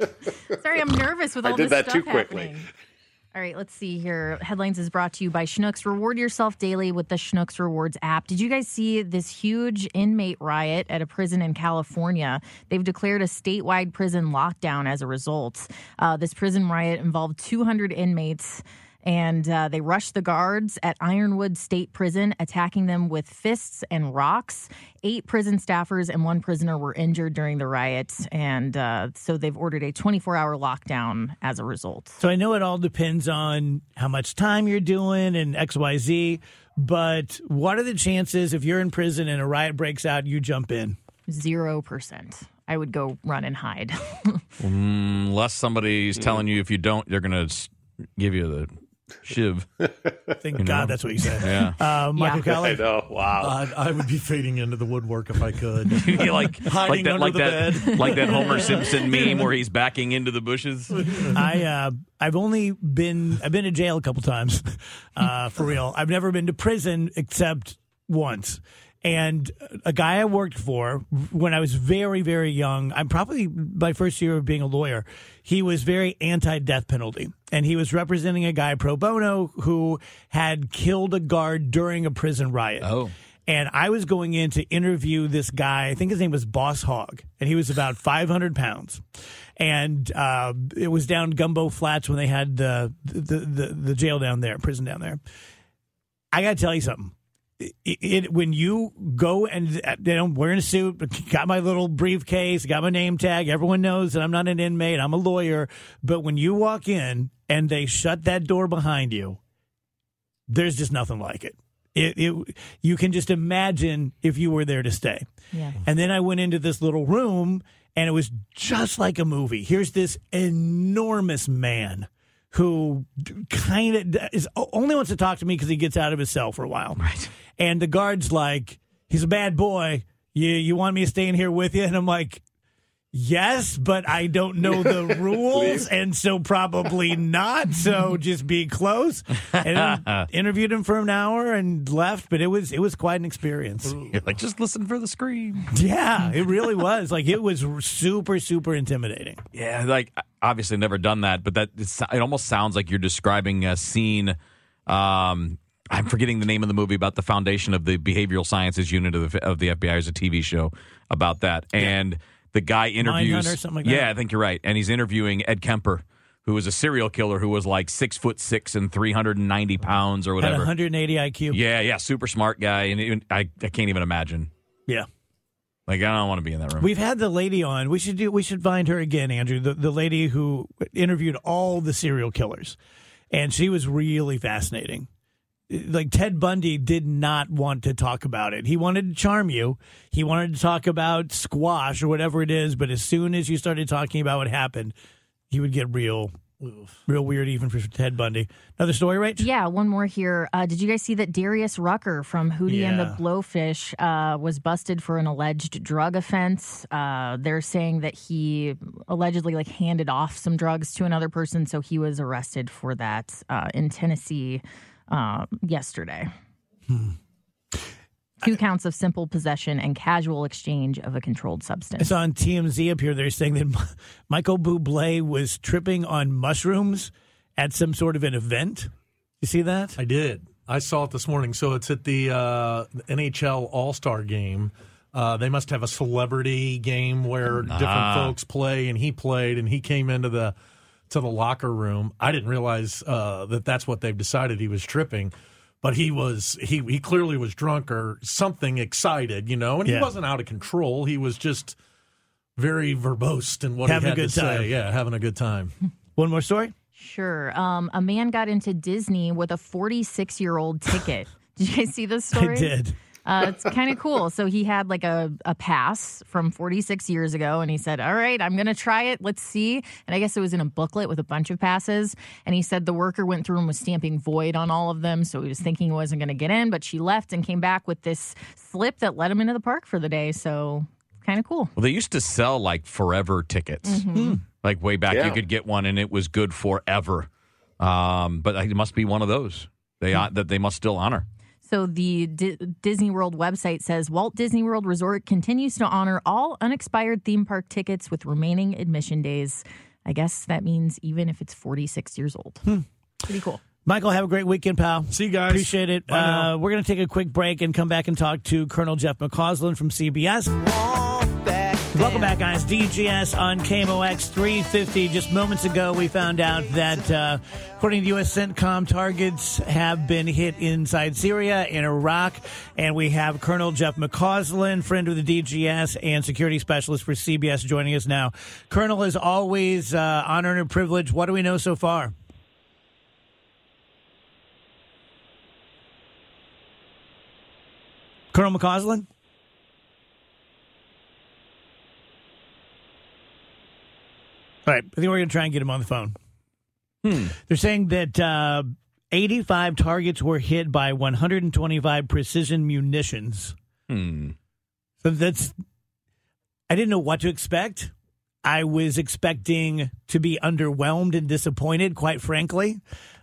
Sorry, 0.62 0.80
I'm 0.80 0.88
nervous 0.88 1.34
with 1.34 1.44
I 1.44 1.50
all 1.50 1.56
did 1.56 1.64
this 1.64 1.70
that 1.70 1.90
stuff 1.90 1.94
too 1.94 2.02
quickly. 2.10 2.46
happening. 2.46 2.62
All 3.34 3.40
right, 3.42 3.56
let's 3.56 3.74
see 3.74 3.98
here. 3.98 4.38
Headlines 4.40 4.78
is 4.78 4.88
brought 4.88 5.12
to 5.14 5.24
you 5.24 5.30
by 5.32 5.44
Schnucks. 5.44 5.84
Reward 5.84 6.16
yourself 6.16 6.56
daily 6.56 6.92
with 6.92 7.08
the 7.08 7.16
Schnucks 7.16 7.58
Rewards 7.58 7.96
app. 8.00 8.28
Did 8.28 8.38
you 8.38 8.48
guys 8.48 8.68
see 8.68 9.02
this 9.02 9.28
huge 9.28 9.88
inmate 9.92 10.36
riot 10.38 10.86
at 10.88 11.02
a 11.02 11.06
prison 11.06 11.42
in 11.42 11.52
California? 11.52 12.40
They've 12.68 12.84
declared 12.84 13.22
a 13.22 13.24
statewide 13.24 13.92
prison 13.92 14.26
lockdown 14.26 14.86
as 14.88 15.02
a 15.02 15.08
result. 15.08 15.66
Uh, 15.98 16.16
this 16.16 16.32
prison 16.32 16.68
riot 16.68 17.00
involved 17.00 17.40
200 17.40 17.92
inmates 17.92 18.62
and 19.04 19.48
uh, 19.48 19.68
they 19.68 19.80
rushed 19.80 20.14
the 20.14 20.22
guards 20.22 20.78
at 20.82 20.96
Ironwood 21.00 21.56
State 21.56 21.92
Prison, 21.92 22.34
attacking 22.40 22.86
them 22.86 23.08
with 23.08 23.28
fists 23.28 23.84
and 23.90 24.14
rocks. 24.14 24.68
Eight 25.02 25.26
prison 25.26 25.58
staffers 25.58 26.08
and 26.08 26.24
one 26.24 26.40
prisoner 26.40 26.76
were 26.78 26.94
injured 26.94 27.34
during 27.34 27.58
the 27.58 27.66
riots, 27.66 28.26
and 28.32 28.76
uh, 28.76 29.10
so 29.14 29.36
they've 29.36 29.56
ordered 29.56 29.82
a 29.82 29.92
24 29.92 30.36
hour 30.36 30.56
lockdown 30.56 31.36
as 31.42 31.58
a 31.58 31.64
result. 31.64 32.08
So 32.08 32.28
I 32.28 32.36
know 32.36 32.54
it 32.54 32.62
all 32.62 32.78
depends 32.78 33.28
on 33.28 33.82
how 33.96 34.08
much 34.08 34.34
time 34.34 34.66
you're 34.66 34.80
doing 34.80 35.36
and 35.36 35.54
XYZ, 35.54 36.40
but 36.76 37.40
what 37.46 37.78
are 37.78 37.82
the 37.82 37.94
chances 37.94 38.54
if 38.54 38.64
you're 38.64 38.80
in 38.80 38.90
prison 38.90 39.28
and 39.28 39.40
a 39.40 39.46
riot 39.46 39.76
breaks 39.76 40.06
out, 40.06 40.26
you 40.26 40.40
jump 40.40 40.72
in? 40.72 40.96
Zero 41.30 41.82
percent. 41.82 42.40
I 42.66 42.76
would 42.76 42.92
go 42.92 43.18
run 43.24 43.44
and 43.44 43.54
hide. 43.54 43.92
Unless 44.62 45.52
somebody's 45.52 46.16
telling 46.16 46.48
you 46.48 46.60
if 46.60 46.70
you 46.70 46.78
don't, 46.78 47.06
they're 47.08 47.20
going 47.20 47.48
to 47.48 47.68
give 48.18 48.34
you 48.34 48.48
the 48.48 48.68
shiv. 49.22 49.66
Thank 49.78 50.44
You 50.44 50.52
know? 50.58 50.64
God 50.64 50.88
that's 50.88 51.04
what 51.04 51.12
you 51.12 51.18
said. 51.18 51.42
Yeah. 51.42 52.06
Uh, 52.06 52.12
Michael 52.12 52.42
Kelly? 52.42 52.70
I 52.70 52.74
know. 52.74 53.06
Wow. 53.10 53.42
Uh, 53.42 53.66
I 53.76 53.90
would 53.90 54.06
be 54.06 54.18
fading 54.18 54.58
into 54.58 54.76
the 54.76 54.84
woodwork 54.84 55.30
if 55.30 55.42
I 55.42 55.52
could. 55.52 55.90
You 56.06 56.32
like 56.32 56.58
Hiding 56.64 56.90
like 56.90 57.04
that 57.04 57.12
under 57.14 57.20
like 57.20 57.32
the 57.32 57.38
that 57.38 57.84
bed. 57.86 57.98
like 57.98 58.14
that 58.16 58.28
Homer 58.28 58.60
Simpson 58.60 59.10
meme 59.10 59.38
where 59.38 59.52
he's 59.52 59.68
backing 59.68 60.12
into 60.12 60.30
the 60.30 60.40
bushes. 60.40 60.90
I 60.90 61.62
uh, 61.62 61.90
I've 62.20 62.36
only 62.36 62.70
been 62.72 63.38
I've 63.42 63.52
been 63.52 63.64
to 63.64 63.70
jail 63.70 63.96
a 63.96 64.00
couple 64.02 64.22
times, 64.22 64.62
uh, 65.16 65.48
for 65.48 65.64
real. 65.64 65.92
I've 65.96 66.08
never 66.08 66.30
been 66.32 66.46
to 66.46 66.52
prison 66.52 67.10
except 67.16 67.78
once. 68.08 68.60
And 69.04 69.50
a 69.84 69.92
guy 69.92 70.16
I 70.16 70.24
worked 70.24 70.58
for 70.58 71.04
when 71.30 71.52
I 71.52 71.60
was 71.60 71.74
very 71.74 72.22
very 72.22 72.50
young, 72.50 72.90
I'm 72.92 73.08
probably 73.08 73.46
my 73.46 73.92
first 73.92 74.22
year 74.22 74.38
of 74.38 74.46
being 74.46 74.62
a 74.62 74.66
lawyer. 74.66 75.04
He 75.42 75.60
was 75.60 75.82
very 75.82 76.16
anti 76.22 76.58
death 76.58 76.88
penalty, 76.88 77.30
and 77.52 77.66
he 77.66 77.76
was 77.76 77.92
representing 77.92 78.46
a 78.46 78.52
guy 78.52 78.74
pro 78.76 78.96
bono 78.96 79.52
who 79.60 80.00
had 80.30 80.72
killed 80.72 81.12
a 81.12 81.20
guard 81.20 81.70
during 81.70 82.06
a 82.06 82.10
prison 82.10 82.50
riot. 82.50 82.82
Oh. 82.82 83.10
And 83.46 83.68
I 83.74 83.90
was 83.90 84.06
going 84.06 84.32
in 84.32 84.50
to 84.52 84.62
interview 84.62 85.28
this 85.28 85.50
guy. 85.50 85.88
I 85.88 85.94
think 85.94 86.10
his 86.10 86.18
name 86.18 86.30
was 86.30 86.46
Boss 86.46 86.82
Hog, 86.82 87.20
and 87.38 87.46
he 87.46 87.54
was 87.54 87.68
about 87.68 87.98
500 87.98 88.56
pounds. 88.56 89.02
And 89.58 90.10
uh, 90.12 90.54
it 90.74 90.88
was 90.88 91.06
down 91.06 91.32
Gumbo 91.32 91.68
Flats 91.68 92.08
when 92.08 92.16
they 92.16 92.26
had 92.26 92.56
the 92.56 92.94
the, 93.04 93.20
the 93.20 93.66
the 93.66 93.94
jail 93.94 94.18
down 94.18 94.40
there, 94.40 94.56
prison 94.56 94.86
down 94.86 95.00
there. 95.00 95.20
I 96.32 96.40
got 96.40 96.56
to 96.56 96.60
tell 96.60 96.74
you 96.74 96.80
something. 96.80 97.12
It, 97.60 97.74
it, 97.84 98.32
when 98.32 98.52
you 98.52 98.92
go 99.14 99.46
and 99.46 99.80
uh, 99.84 99.96
you 100.04 100.14
know, 100.14 100.24
I'm 100.24 100.34
wearing 100.34 100.58
a 100.58 100.62
suit, 100.62 100.98
got 101.30 101.46
my 101.46 101.60
little 101.60 101.88
briefcase, 101.88 102.66
got 102.66 102.82
my 102.82 102.90
name 102.90 103.16
tag. 103.16 103.48
Everyone 103.48 103.80
knows 103.80 104.12
that 104.12 104.22
I'm 104.22 104.32
not 104.32 104.48
an 104.48 104.58
inmate. 104.58 104.98
I'm 104.98 105.12
a 105.12 105.18
lawyer. 105.18 105.68
But 106.02 106.20
when 106.20 106.36
you 106.36 106.54
walk 106.54 106.88
in 106.88 107.30
and 107.48 107.68
they 107.68 107.86
shut 107.86 108.24
that 108.24 108.44
door 108.44 108.66
behind 108.66 109.12
you, 109.12 109.38
there's 110.48 110.76
just 110.76 110.92
nothing 110.92 111.20
like 111.20 111.44
it. 111.44 111.56
It, 111.94 112.14
it 112.18 112.56
you 112.82 112.96
can 112.96 113.12
just 113.12 113.30
imagine 113.30 114.12
if 114.20 114.36
you 114.36 114.50
were 114.50 114.64
there 114.64 114.82
to 114.82 114.90
stay. 114.90 115.24
Yeah. 115.52 115.72
And 115.86 115.98
then 115.98 116.10
I 116.10 116.20
went 116.20 116.40
into 116.40 116.58
this 116.58 116.82
little 116.82 117.06
room 117.06 117.62
and 117.94 118.08
it 118.08 118.12
was 118.12 118.30
just 118.54 118.98
like 118.98 119.18
a 119.18 119.24
movie. 119.24 119.62
Here's 119.62 119.92
this 119.92 120.18
enormous 120.32 121.48
man 121.48 122.08
who 122.54 123.04
kind 123.50 123.96
of 124.14 124.28
is 124.32 124.48
only 124.54 124.94
wants 124.94 125.10
to 125.10 125.16
talk 125.16 125.38
to 125.38 125.44
me 125.44 125.54
because 125.54 125.68
he 125.68 125.76
gets 125.76 125.96
out 125.96 126.12
of 126.12 126.20
his 126.20 126.30
cell 126.30 126.52
for 126.52 126.64
a 126.64 126.68
while. 126.68 126.94
Right. 126.94 127.28
And 127.58 127.82
the 127.82 127.88
guard's 127.88 128.30
like, 128.30 128.78
he's 129.08 129.24
a 129.24 129.28
bad 129.28 129.56
boy. 129.56 130.04
You 130.34 130.50
you 130.50 130.76
want 130.76 130.94
me 130.94 131.02
to 131.02 131.06
stay 131.10 131.26
in 131.26 131.34
here 131.34 131.50
with 131.50 131.74
you? 131.74 131.82
And 131.82 131.96
I'm 131.96 132.06
like, 132.06 132.42
yes, 133.14 133.78
but 133.78 134.08
I 134.08 134.26
don't 134.26 134.56
know 134.56 134.82
the 134.82 135.14
rules, 135.18 135.86
and 135.86 136.14
so 136.14 136.40
probably 136.40 137.14
not. 137.16 137.72
So 137.72 138.16
just 138.16 138.46
be 138.46 138.66
close. 138.66 139.22
And 139.52 140.28
interviewed 140.32 140.72
him 140.72 140.82
for 140.82 140.98
an 140.98 141.08
hour 141.08 141.54
and 141.54 141.88
left, 141.88 142.28
but 142.28 142.40
it 142.40 142.48
was 142.48 142.72
it 142.72 142.80
was 142.80 142.94
quite 142.94 143.20
an 143.20 143.24
experience. 143.24 143.92
You're 143.92 144.22
like, 144.26 144.36
just 144.36 144.58
listen 144.60 144.86
for 144.86 144.98
the 144.98 145.06
scream. 145.06 145.64
Yeah, 145.76 146.32
it 146.32 146.46
really 146.46 146.74
was. 146.88 147.12
Like 147.12 147.26
it 147.26 147.40
was 147.40 147.64
super 147.80 148.38
super 148.40 148.74
intimidating. 148.74 149.38
Yeah, 149.52 149.84
like 149.86 150.12
obviously 150.42 150.76
never 150.76 150.98
done 150.98 151.22
that, 151.22 151.44
but 151.44 151.54
that 151.54 151.70
it's, 151.78 152.02
it 152.02 152.20
almost 152.20 152.46
sounds 152.46 152.76
like 152.76 152.90
you're 152.90 152.98
describing 152.98 153.64
a 153.64 153.76
scene. 153.76 154.36
Um, 154.86 155.58
I'm 155.90 156.06
forgetting 156.06 156.40
the 156.40 156.46
name 156.46 156.62
of 156.62 156.68
the 156.68 156.74
movie 156.74 156.94
about 156.94 157.14
the 157.14 157.22
foundation 157.22 157.74
of 157.74 157.84
the 157.84 157.98
behavioral 157.98 158.44
sciences 158.44 158.90
unit 158.90 159.14
of 159.14 159.32
the, 159.32 159.44
of 159.44 159.58
the 159.58 159.68
FBI. 159.68 159.80
There's 159.80 160.08
a 160.08 160.12
TV 160.12 160.42
show 160.42 160.72
about 161.10 161.40
that, 161.40 161.66
and 161.72 162.18
the 162.54 162.62
guy 162.62 162.88
interviews. 162.88 163.44
Mindhunter, 163.44 163.58
something 163.58 163.74
like 163.76 163.84
that. 163.84 163.90
yeah, 163.90 164.08
I 164.08 164.14
think 164.14 164.32
you're 164.32 164.40
right, 164.40 164.60
and 164.64 164.76
he's 164.76 164.88
interviewing 164.88 165.46
Ed 165.46 165.60
Kemper, 165.60 166.04
who 166.46 166.54
was 166.54 166.66
a 166.66 166.72
serial 166.72 167.10
killer 167.10 167.38
who 167.38 167.48
was 167.50 167.66
like 167.66 167.90
six 167.90 168.16
foot 168.16 168.40
six 168.40 168.74
and 168.74 168.90
390 168.90 169.76
pounds 169.78 170.26
or 170.26 170.30
Had 170.30 170.36
whatever. 170.36 170.58
180 170.58 171.14
IQ. 171.16 171.52
Yeah, 171.54 171.80
yeah, 171.80 171.98
super 171.98 172.26
smart 172.26 172.58
guy, 172.60 172.84
and 172.84 173.00
even, 173.00 173.24
I 173.30 173.50
I 173.62 173.68
can't 173.68 173.90
even 173.90 174.02
imagine. 174.02 174.50
Yeah. 174.86 175.04
Like 175.86 176.00
I 176.00 176.16
don't 176.16 176.28
want 176.28 176.38
to 176.38 176.42
be 176.42 176.54
in 176.54 176.60
that 176.60 176.72
room. 176.72 176.82
We've 176.82 176.96
had 176.96 177.18
the 177.18 177.28
lady 177.28 177.62
on. 177.62 177.90
We 177.90 177.98
should 177.98 178.16
do. 178.16 178.30
We 178.30 178.42
should 178.42 178.62
find 178.62 178.88
her 178.88 178.98
again, 178.98 179.30
Andrew. 179.30 179.60
The 179.60 179.74
the 179.74 179.90
lady 179.90 180.28
who 180.28 180.66
interviewed 180.94 181.36
all 181.44 181.82
the 181.82 181.92
serial 181.92 182.30
killers, 182.30 182.78
and 183.30 183.52
she 183.52 183.68
was 183.68 183.86
really 183.86 184.38
fascinating. 184.38 185.08
Like 185.70 186.10
Ted 186.10 186.38
Bundy 186.38 186.76
did 186.76 187.06
not 187.06 187.48
want 187.50 187.84
to 187.84 187.94
talk 187.94 188.24
about 188.24 188.52
it. 188.52 188.66
He 188.66 188.76
wanted 188.76 189.08
to 189.08 189.14
charm 189.14 189.48
you. 189.48 189.78
He 190.10 190.22
wanted 190.22 190.54
to 190.54 190.60
talk 190.60 190.86
about 190.86 191.32
squash 191.32 192.02
or 192.02 192.08
whatever 192.08 192.42
it 192.42 192.50
is. 192.50 192.76
But 192.76 192.90
as 192.90 193.02
soon 193.02 193.34
as 193.34 193.48
you 193.48 193.56
started 193.56 193.88
talking 193.88 194.20
about 194.20 194.38
what 194.38 194.48
happened, 194.48 194.92
he 195.50 195.60
would 195.60 195.72
get 195.72 195.92
real, 195.94 196.30
real 197.06 197.24
weird. 197.24 197.48
Even 197.48 197.70
for 197.70 197.80
Ted 197.80 198.14
Bundy. 198.14 198.46
Another 198.78 198.92
story, 198.92 199.16
right? 199.16 199.40
Yeah, 199.40 199.66
one 199.68 199.88
more 199.88 200.04
here. 200.04 200.50
Uh, 200.52 200.66
did 200.66 200.82
you 200.82 200.88
guys 200.88 201.00
see 201.00 201.14
that 201.14 201.32
Darius 201.32 201.78
Rucker 201.78 202.22
from 202.22 202.50
Hootie 202.50 202.82
and 202.82 203.00
the 203.00 203.16
Blowfish 203.18 203.94
uh, 203.98 204.36
was 204.36 204.58
busted 204.58 205.02
for 205.02 205.16
an 205.16 205.26
alleged 205.26 205.82
drug 205.82 206.14
offense? 206.14 206.84
Uh, 206.90 207.38
they're 207.40 207.62
saying 207.62 208.00
that 208.00 208.14
he 208.14 208.76
allegedly 209.08 209.54
like 209.54 209.68
handed 209.68 210.10
off 210.10 210.36
some 210.36 210.58
drugs 210.58 210.92
to 210.94 211.06
another 211.06 211.30
person, 211.30 211.64
so 211.64 211.80
he 211.80 211.98
was 211.98 212.20
arrested 212.20 212.68
for 212.68 212.94
that 212.96 213.42
uh, 213.48 213.68
in 213.72 213.88
Tennessee 213.88 214.60
uh, 215.10 215.46
yesterday. 215.66 216.28
Two 218.44 218.56
counts 218.58 218.84
of 218.84 218.94
simple 218.94 219.26
possession 219.26 219.80
and 219.80 219.94
casual 219.96 220.44
exchange 220.44 220.98
of 220.98 221.16
a 221.16 221.20
controlled 221.20 221.62
substance. 221.62 222.02
It's 222.02 222.12
on 222.12 222.32
TMZ 222.34 222.92
up 222.92 223.00
here. 223.00 223.14
They're 223.14 223.30
saying 223.30 223.54
that 223.54 223.96
Michael 224.28 224.58
Bublé 224.58 225.22
was 225.22 225.56
tripping 225.58 226.04
on 226.04 226.30
mushrooms 226.30 227.10
at 227.56 227.72
some 227.72 227.94
sort 227.94 228.16
of 228.16 228.24
an 228.24 228.34
event. 228.34 228.88
You 229.40 229.46
see 229.46 229.62
that? 229.62 229.96
I 229.98 230.04
did. 230.04 230.46
I 230.68 230.80
saw 230.80 231.04
it 231.04 231.10
this 231.10 231.26
morning. 231.26 231.54
So 231.54 231.72
it's 231.72 231.90
at 231.90 232.04
the 232.04 232.30
uh, 232.32 232.84
NHL 233.08 233.66
All 233.72 233.94
Star 233.94 234.22
game. 234.22 234.72
Uh, 235.14 235.36
they 235.38 235.48
must 235.48 235.70
have 235.70 235.82
a 235.82 235.88
celebrity 235.88 236.78
game 236.78 237.24
where 237.24 237.62
different 237.62 237.82
Ah. 237.82 238.14
folks 238.26 238.44
play, 238.44 238.88
and 238.88 238.98
he 238.98 239.12
played, 239.12 239.56
and 239.58 239.68
he 239.68 239.80
came 239.80 240.10
into 240.10 240.28
the 240.28 240.54
to 241.14 241.20
the 241.20 241.28
locker 241.28 241.72
room. 241.74 242.12
I 242.20 242.30
didn't 242.30 242.48
realize 242.48 243.02
uh, 243.06 243.46
that 243.46 243.64
that's 243.64 243.86
what 243.88 244.00
they've 244.02 244.16
decided 244.16 244.60
he 244.60 244.68
was 244.68 244.84
tripping, 244.84 245.32
but 245.80 245.96
he 245.96 246.10
was 246.12 246.56
he 246.62 246.78
he 246.86 246.98
clearly 247.00 247.36
was 247.36 247.54
drunk 247.54 247.90
or 247.90 248.18
something 248.22 248.78
excited, 248.78 249.48
you 249.48 249.56
know, 249.56 249.80
and 249.80 249.88
Yeah. 249.88 249.96
he 249.96 250.02
wasn't 250.02 250.26
out 250.26 250.38
of 250.40 250.46
control. 250.46 251.04
He 251.06 251.16
was 251.18 251.36
just 251.38 251.76
very 252.56 252.94
verbose 252.94 253.64
in 253.64 253.76
what 253.76 253.90
Having 253.90 254.06
he 254.06 254.06
a 254.06 254.10
had 254.10 254.16
good 254.16 254.30
to 254.34 254.40
time. 254.40 254.58
say. 254.58 254.68
Yeah, 254.68 254.90
having 254.92 255.14
a 255.14 255.18
good 255.18 255.36
time. 255.36 255.72
One 256.14 256.30
more 256.30 256.40
story. 256.42 256.72
Sure. 256.92 257.58
Um, 257.58 257.90
a 257.92 258.00
man 258.00 258.30
got 258.30 258.48
into 258.48 258.72
Disney 258.72 259.32
with 259.32 259.50
a 259.50 259.56
46 259.56 260.40
year 260.40 260.56
old 260.56 260.80
ticket. 260.80 261.26
Did 261.56 261.68
you 261.70 261.76
guys 261.84 261.94
see 261.94 262.06
this 262.06 262.24
story? 262.30 262.56
I 262.56 262.60
did. 262.60 262.96
Uh, 263.26 263.46
it's 263.48 263.64
kind 263.64 263.90
of 263.90 263.98
cool. 263.98 264.28
So 264.30 264.46
he 264.46 264.64
had 264.64 264.88
like 264.90 265.02
a, 265.02 265.32
a 265.44 265.54
pass 265.54 266.22
from 266.26 266.50
46 266.50 267.08
years 267.08 267.32
ago, 267.34 267.60
and 267.60 267.70
he 267.70 267.78
said, 267.78 267.98
All 268.00 268.14
right, 268.14 268.40
I'm 268.40 268.54
going 268.56 268.66
to 268.66 268.74
try 268.74 269.04
it. 269.04 269.22
Let's 269.22 269.40
see. 269.42 269.76
And 270.06 270.14
I 270.14 270.18
guess 270.18 270.36
it 270.36 270.40
was 270.40 270.52
in 270.52 270.60
a 270.60 270.64
booklet 270.66 271.08
with 271.08 271.18
a 271.18 271.24
bunch 271.24 271.50
of 271.50 271.58
passes. 271.58 272.14
And 272.44 272.54
he 272.54 272.60
said 272.62 272.84
the 272.86 272.92
worker 272.92 273.24
went 273.24 273.46
through 273.46 273.58
and 273.58 273.66
was 273.66 273.78
stamping 273.78 274.18
void 274.20 274.56
on 274.56 274.70
all 274.70 274.90
of 274.90 275.00
them. 275.00 275.24
So 275.24 275.40
he 275.42 275.48
was 275.48 275.58
thinking 275.60 275.86
he 275.86 275.92
wasn't 275.92 276.20
going 276.20 276.28
to 276.28 276.34
get 276.34 276.50
in, 276.50 276.68
but 276.70 276.84
she 276.84 276.98
left 276.98 277.32
and 277.32 277.42
came 277.44 277.60
back 277.60 277.88
with 277.88 278.02
this 278.02 278.34
slip 278.56 278.98
that 278.98 279.16
let 279.16 279.30
him 279.30 279.40
into 279.40 279.52
the 279.54 279.60
park 279.60 279.86
for 279.86 279.98
the 279.98 280.08
day. 280.08 280.30
So 280.32 280.84
kind 281.24 281.38
of 281.38 281.46
cool. 281.46 281.70
Well, 281.74 281.82
they 281.82 281.90
used 281.90 282.12
to 282.12 282.20
sell 282.20 282.58
like 282.58 282.84
forever 282.84 283.42
tickets. 283.42 283.88
Mhm. 284.00 284.40
Like 284.62 284.82
way 284.82 284.96
back, 284.96 285.14
Yeah. 285.14 285.26
you 285.26 285.32
could 285.32 285.48
get 285.48 285.64
one 285.64 285.86
and 285.86 285.98
it 285.98 286.10
was 286.10 286.28
good 286.28 286.52
forever. 286.52 287.30
Um, 287.80 288.40
but 288.40 288.54
it 288.56 288.74
must 288.76 288.94
be 288.94 289.04
one 289.04 289.22
of 289.22 289.28
those 289.28 289.68
they 290.00 290.12
that 290.12 290.48
they 290.48 290.58
must 290.58 290.76
still 290.76 290.96
honor. 290.96 291.26
So 291.68 291.86
the 291.86 292.26
D- 292.26 292.58
Disney 292.82 293.10
World 293.10 293.36
website 293.36 293.82
says 293.82 294.10
Walt 294.10 294.34
Disney 294.34 294.62
World 294.62 294.86
Resort 294.86 295.24
continues 295.26 295.76
to 295.76 295.86
honor 295.86 296.20
all 296.26 296.56
unexpired 296.60 297.24
theme 297.24 297.44
park 297.44 297.68
tickets 297.68 298.10
with 298.10 298.26
remaining 298.26 298.78
admission 298.78 299.22
days. 299.22 299.64
I 300.04 300.12
guess 300.12 300.44
that 300.44 300.62
means 300.62 300.98
even 301.00 301.28
if 301.28 301.40
it's 301.40 301.54
46 301.54 302.18
years 302.18 302.36
old. 302.36 302.60
Pretty 303.18 303.40
cool. 303.40 303.60
Michael, 303.86 304.10
have 304.10 304.24
a 304.24 304.28
great 304.28 304.46
weekend, 304.46 304.78
pal. 304.78 305.04
See 305.10 305.24
you 305.24 305.30
guys. 305.30 305.50
Appreciate 305.50 305.90
it. 305.90 306.04
Uh, 306.08 306.56
we're 306.58 306.70
going 306.70 306.82
to 306.82 306.86
take 306.86 307.02
a 307.02 307.08
quick 307.08 307.28
break 307.28 307.60
and 307.60 307.74
come 307.74 307.88
back 307.88 308.08
and 308.08 308.16
talk 308.16 308.42
to 308.44 308.66
Colonel 308.66 308.96
Jeff 308.96 309.18
McCausland 309.18 309.76
from 309.76 309.90
CBS. 309.90 310.93
Welcome 311.96 312.22
back, 312.22 312.40
guys. 312.40 312.64
DGS 312.64 313.38
on 313.38 313.60
KMOX 313.60 314.28
350. 314.28 315.08
Just 315.10 315.30
moments 315.32 315.64
ago, 315.64 315.92
we 315.92 316.08
found 316.08 316.40
out 316.40 316.68
that, 316.70 317.08
uh, 317.08 317.38
according 317.76 318.02
to 318.02 318.08
U.S. 318.08 318.36
CENTCOM, 318.36 318.88
targets 318.88 319.58
have 319.58 320.08
been 320.08 320.26
hit 320.26 320.56
inside 320.58 321.14
Syria 321.16 321.60
and 321.60 321.86
Iraq. 321.86 322.34
And 322.76 322.96
we 322.96 323.10
have 323.10 323.40
Colonel 323.40 323.70
Jeff 323.70 323.94
McCausland, 323.94 324.82
friend 324.82 325.06
of 325.06 325.14
the 325.14 325.22
DGS 325.22 325.96
and 326.02 326.24
security 326.24 326.58
specialist 326.58 327.04
for 327.04 327.12
CBS, 327.12 327.64
joining 327.64 327.94
us 327.94 328.08
now. 328.08 328.32
Colonel, 328.70 329.04
as 329.04 329.14
always, 329.14 329.94
uh, 329.94 330.24
honor 330.26 330.58
and 330.58 330.68
privilege. 330.68 331.12
What 331.12 331.26
do 331.26 331.32
we 331.32 331.42
know 331.42 331.58
so 331.58 331.76
far? 331.76 332.12
Colonel 338.32 338.58
McCausland? 338.58 339.06
All 344.66 344.74
right, 344.74 344.84
I 344.84 344.94
think 344.94 345.08
we're 345.08 345.18
going 345.18 345.28
to 345.28 345.32
try 345.32 345.44
and 345.44 345.52
get 345.52 345.62
him 345.62 345.70
on 345.70 345.80
the 345.80 345.86
phone. 345.86 346.14
Hmm. 347.04 347.26
They're 347.48 347.56
saying 347.56 347.88
that 347.88 348.18
uh, 348.18 348.62
85 349.12 349.76
targets 349.76 350.22
were 350.22 350.38
hit 350.38 350.72
by 350.72 350.92
125 350.92 352.08
precision 352.08 352.66
munitions. 352.66 353.54
Hmm. 353.88 354.30
So 355.02 355.10
that's, 355.10 355.52
I 356.70 356.74
didn't 356.74 356.88
know 356.88 356.98
what 356.98 357.20
to 357.20 357.28
expect. 357.28 357.90
I 358.42 358.64
was 358.64 358.96
expecting 358.96 359.90
to 360.08 360.18
be 360.18 360.38
underwhelmed 360.42 361.14
and 361.14 361.28
disappointed, 361.28 361.94
quite 361.94 362.20
frankly. 362.20 362.80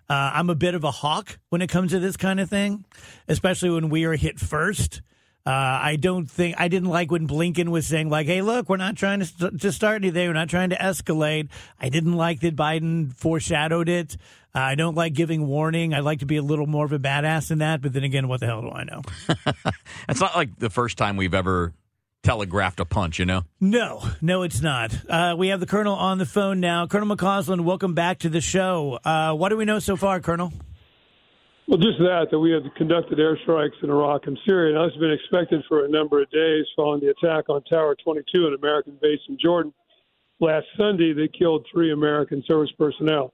Uh, 0.10 0.32
I'm 0.34 0.50
a 0.50 0.56
bit 0.56 0.76
of 0.76 0.84
a 0.84 0.92
hawk 0.92 1.40
when 1.50 1.62
it 1.62 1.70
comes 1.70 1.92
to 1.92 2.00
this 2.00 2.18
kind 2.18 2.40
of 2.40 2.50
thing, 2.50 2.86
especially 3.28 3.70
when 3.70 3.90
we 3.90 4.04
are 4.06 4.16
hit 4.16 4.40
first. 4.40 5.02
Uh, 5.46 5.50
I 5.50 5.96
don't 6.00 6.30
think 6.30 6.56
I 6.60 6.68
didn't 6.68 6.90
like 6.90 7.10
when 7.10 7.28
Blinken 7.28 7.70
was 7.70 7.88
saying 7.88 8.10
like, 8.10 8.28
"Hey, 8.28 8.42
look, 8.42 8.70
we're 8.70 8.78
not 8.78 8.96
trying 8.96 9.20
to 9.20 9.26
st- 9.26 9.60
to 9.62 9.72
start 9.72 10.04
anything. 10.04 10.28
We're 10.28 10.34
not 10.34 10.50
trying 10.50 10.70
to 10.70 10.76
escalate." 10.76 11.50
I 11.80 11.90
didn't 11.90 12.14
like 12.14 12.42
that 12.42 12.56
Biden 12.56 13.12
foreshadowed 13.14 13.90
it. 13.90 14.18
Uh, 14.54 14.60
I 14.60 14.76
don't 14.76 14.96
like 14.96 15.14
giving 15.14 15.48
warning. 15.48 15.94
I 15.94 16.02
like 16.02 16.20
to 16.20 16.26
be 16.26 16.38
a 16.38 16.44
little 16.44 16.68
more 16.68 16.86
of 16.86 16.92
a 16.92 17.00
badass 17.00 17.48
than 17.48 17.60
that. 17.60 17.82
But 17.82 17.94
then 17.94 18.04
again, 18.04 18.28
what 18.28 18.40
the 18.40 18.46
hell 18.46 18.62
do 18.62 18.70
I 18.70 18.84
know? 18.84 19.02
It's 20.10 20.20
not 20.20 20.36
like 20.36 20.60
the 20.60 20.70
first 20.70 20.98
time 20.98 21.16
we've 21.16 21.34
ever 21.34 21.74
telegraphed 22.24 22.80
a 22.80 22.86
punch, 22.86 23.18
you 23.18 23.26
know? 23.26 23.44
No, 23.60 24.04
no, 24.22 24.44
it's 24.44 24.62
not. 24.62 24.94
Uh, 25.10 25.36
we 25.38 25.48
have 25.50 25.60
the 25.60 25.66
colonel 25.66 25.96
on 25.96 26.18
the 26.18 26.26
phone 26.26 26.60
now. 26.60 26.86
Colonel 26.86 27.16
McCausland, 27.16 27.62
welcome 27.62 27.94
back 27.94 28.20
to 28.20 28.30
the 28.30 28.42
show. 28.42 29.00
Uh, 29.04 29.34
what 29.34 29.50
do 29.50 29.58
we 29.58 29.66
know 29.66 29.80
so 29.80 29.96
far, 29.96 30.20
Colonel? 30.20 30.52
Well, 31.68 31.78
just 31.78 32.00
that, 32.00 32.28
that 32.32 32.40
we 32.40 32.52
have 32.52 32.64
conducted 32.76 33.18
airstrikes 33.20 33.82
in 33.84 33.90
Iraq 33.90 34.28
and 34.28 34.38
Syria. 34.46 34.74
Now, 34.74 34.84
has 34.84 34.98
been 35.00 35.12
expected 35.12 35.64
for 35.68 35.86
a 35.86 35.90
number 35.90 36.22
of 36.22 36.30
days 36.32 36.66
following 36.76 37.00
the 37.00 37.12
attack 37.12 37.50
on 37.50 37.64
Tower 37.64 37.96
22, 38.04 38.48
an 38.48 38.56
American 38.56 38.98
base 39.02 39.20
in 39.30 39.38
Jordan. 39.40 39.74
Last 40.40 40.66
Sunday, 40.76 41.14
they 41.14 41.28
killed 41.28 41.66
three 41.72 41.92
American 41.92 42.44
service 42.48 42.72
personnel. 42.78 43.32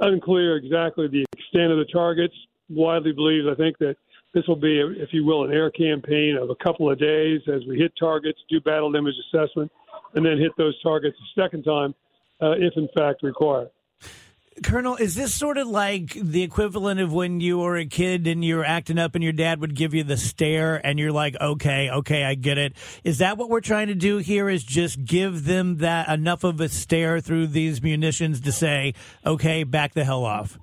Unclear 0.00 0.56
exactly 0.56 1.08
the 1.08 1.24
extent 1.36 1.72
of 1.72 1.78
the 1.78 1.84
targets. 1.92 2.34
Widely 2.70 3.12
believed, 3.12 3.48
I 3.48 3.54
think, 3.54 3.76
that 3.78 3.96
this 4.32 4.44
will 4.48 4.56
be, 4.56 4.80
if 4.80 5.10
you 5.12 5.24
will, 5.24 5.44
an 5.44 5.52
air 5.52 5.70
campaign 5.70 6.36
of 6.40 6.50
a 6.50 6.56
couple 6.56 6.90
of 6.90 6.98
days 6.98 7.40
as 7.52 7.62
we 7.68 7.76
hit 7.76 7.92
targets, 7.98 8.38
do 8.48 8.60
battle 8.60 8.90
damage 8.90 9.14
assessment, 9.28 9.70
and 10.14 10.24
then 10.24 10.38
hit 10.38 10.52
those 10.56 10.80
targets 10.82 11.16
a 11.18 11.40
second 11.40 11.64
time, 11.64 11.94
uh, 12.40 12.52
if 12.52 12.72
in 12.76 12.88
fact 12.96 13.22
required. 13.22 13.68
Colonel, 14.62 14.94
is 14.96 15.16
this 15.16 15.34
sort 15.34 15.58
of 15.58 15.66
like 15.66 16.12
the 16.14 16.42
equivalent 16.42 17.00
of 17.00 17.12
when 17.12 17.40
you 17.40 17.58
were 17.58 17.76
a 17.76 17.86
kid 17.86 18.28
and 18.28 18.44
you 18.44 18.56
were 18.56 18.64
acting 18.64 18.98
up 19.00 19.16
and 19.16 19.24
your 19.24 19.32
dad 19.32 19.60
would 19.60 19.74
give 19.74 19.94
you 19.94 20.04
the 20.04 20.16
stare 20.16 20.80
and 20.86 20.98
you're 20.98 21.10
like, 21.10 21.34
okay, 21.40 21.90
okay, 21.90 22.22
I 22.22 22.34
get 22.34 22.56
it. 22.56 22.74
Is 23.02 23.18
that 23.18 23.36
what 23.36 23.50
we're 23.50 23.60
trying 23.60 23.88
to 23.88 23.96
do 23.96 24.18
here 24.18 24.48
is 24.48 24.62
just 24.62 25.04
give 25.04 25.44
them 25.44 25.78
that 25.78 26.08
enough 26.08 26.44
of 26.44 26.60
a 26.60 26.68
stare 26.68 27.20
through 27.20 27.48
these 27.48 27.82
munitions 27.82 28.42
to 28.42 28.52
say, 28.52 28.94
okay, 29.26 29.64
back 29.64 29.92
the 29.92 30.04
hell 30.04 30.24
off? 30.24 30.56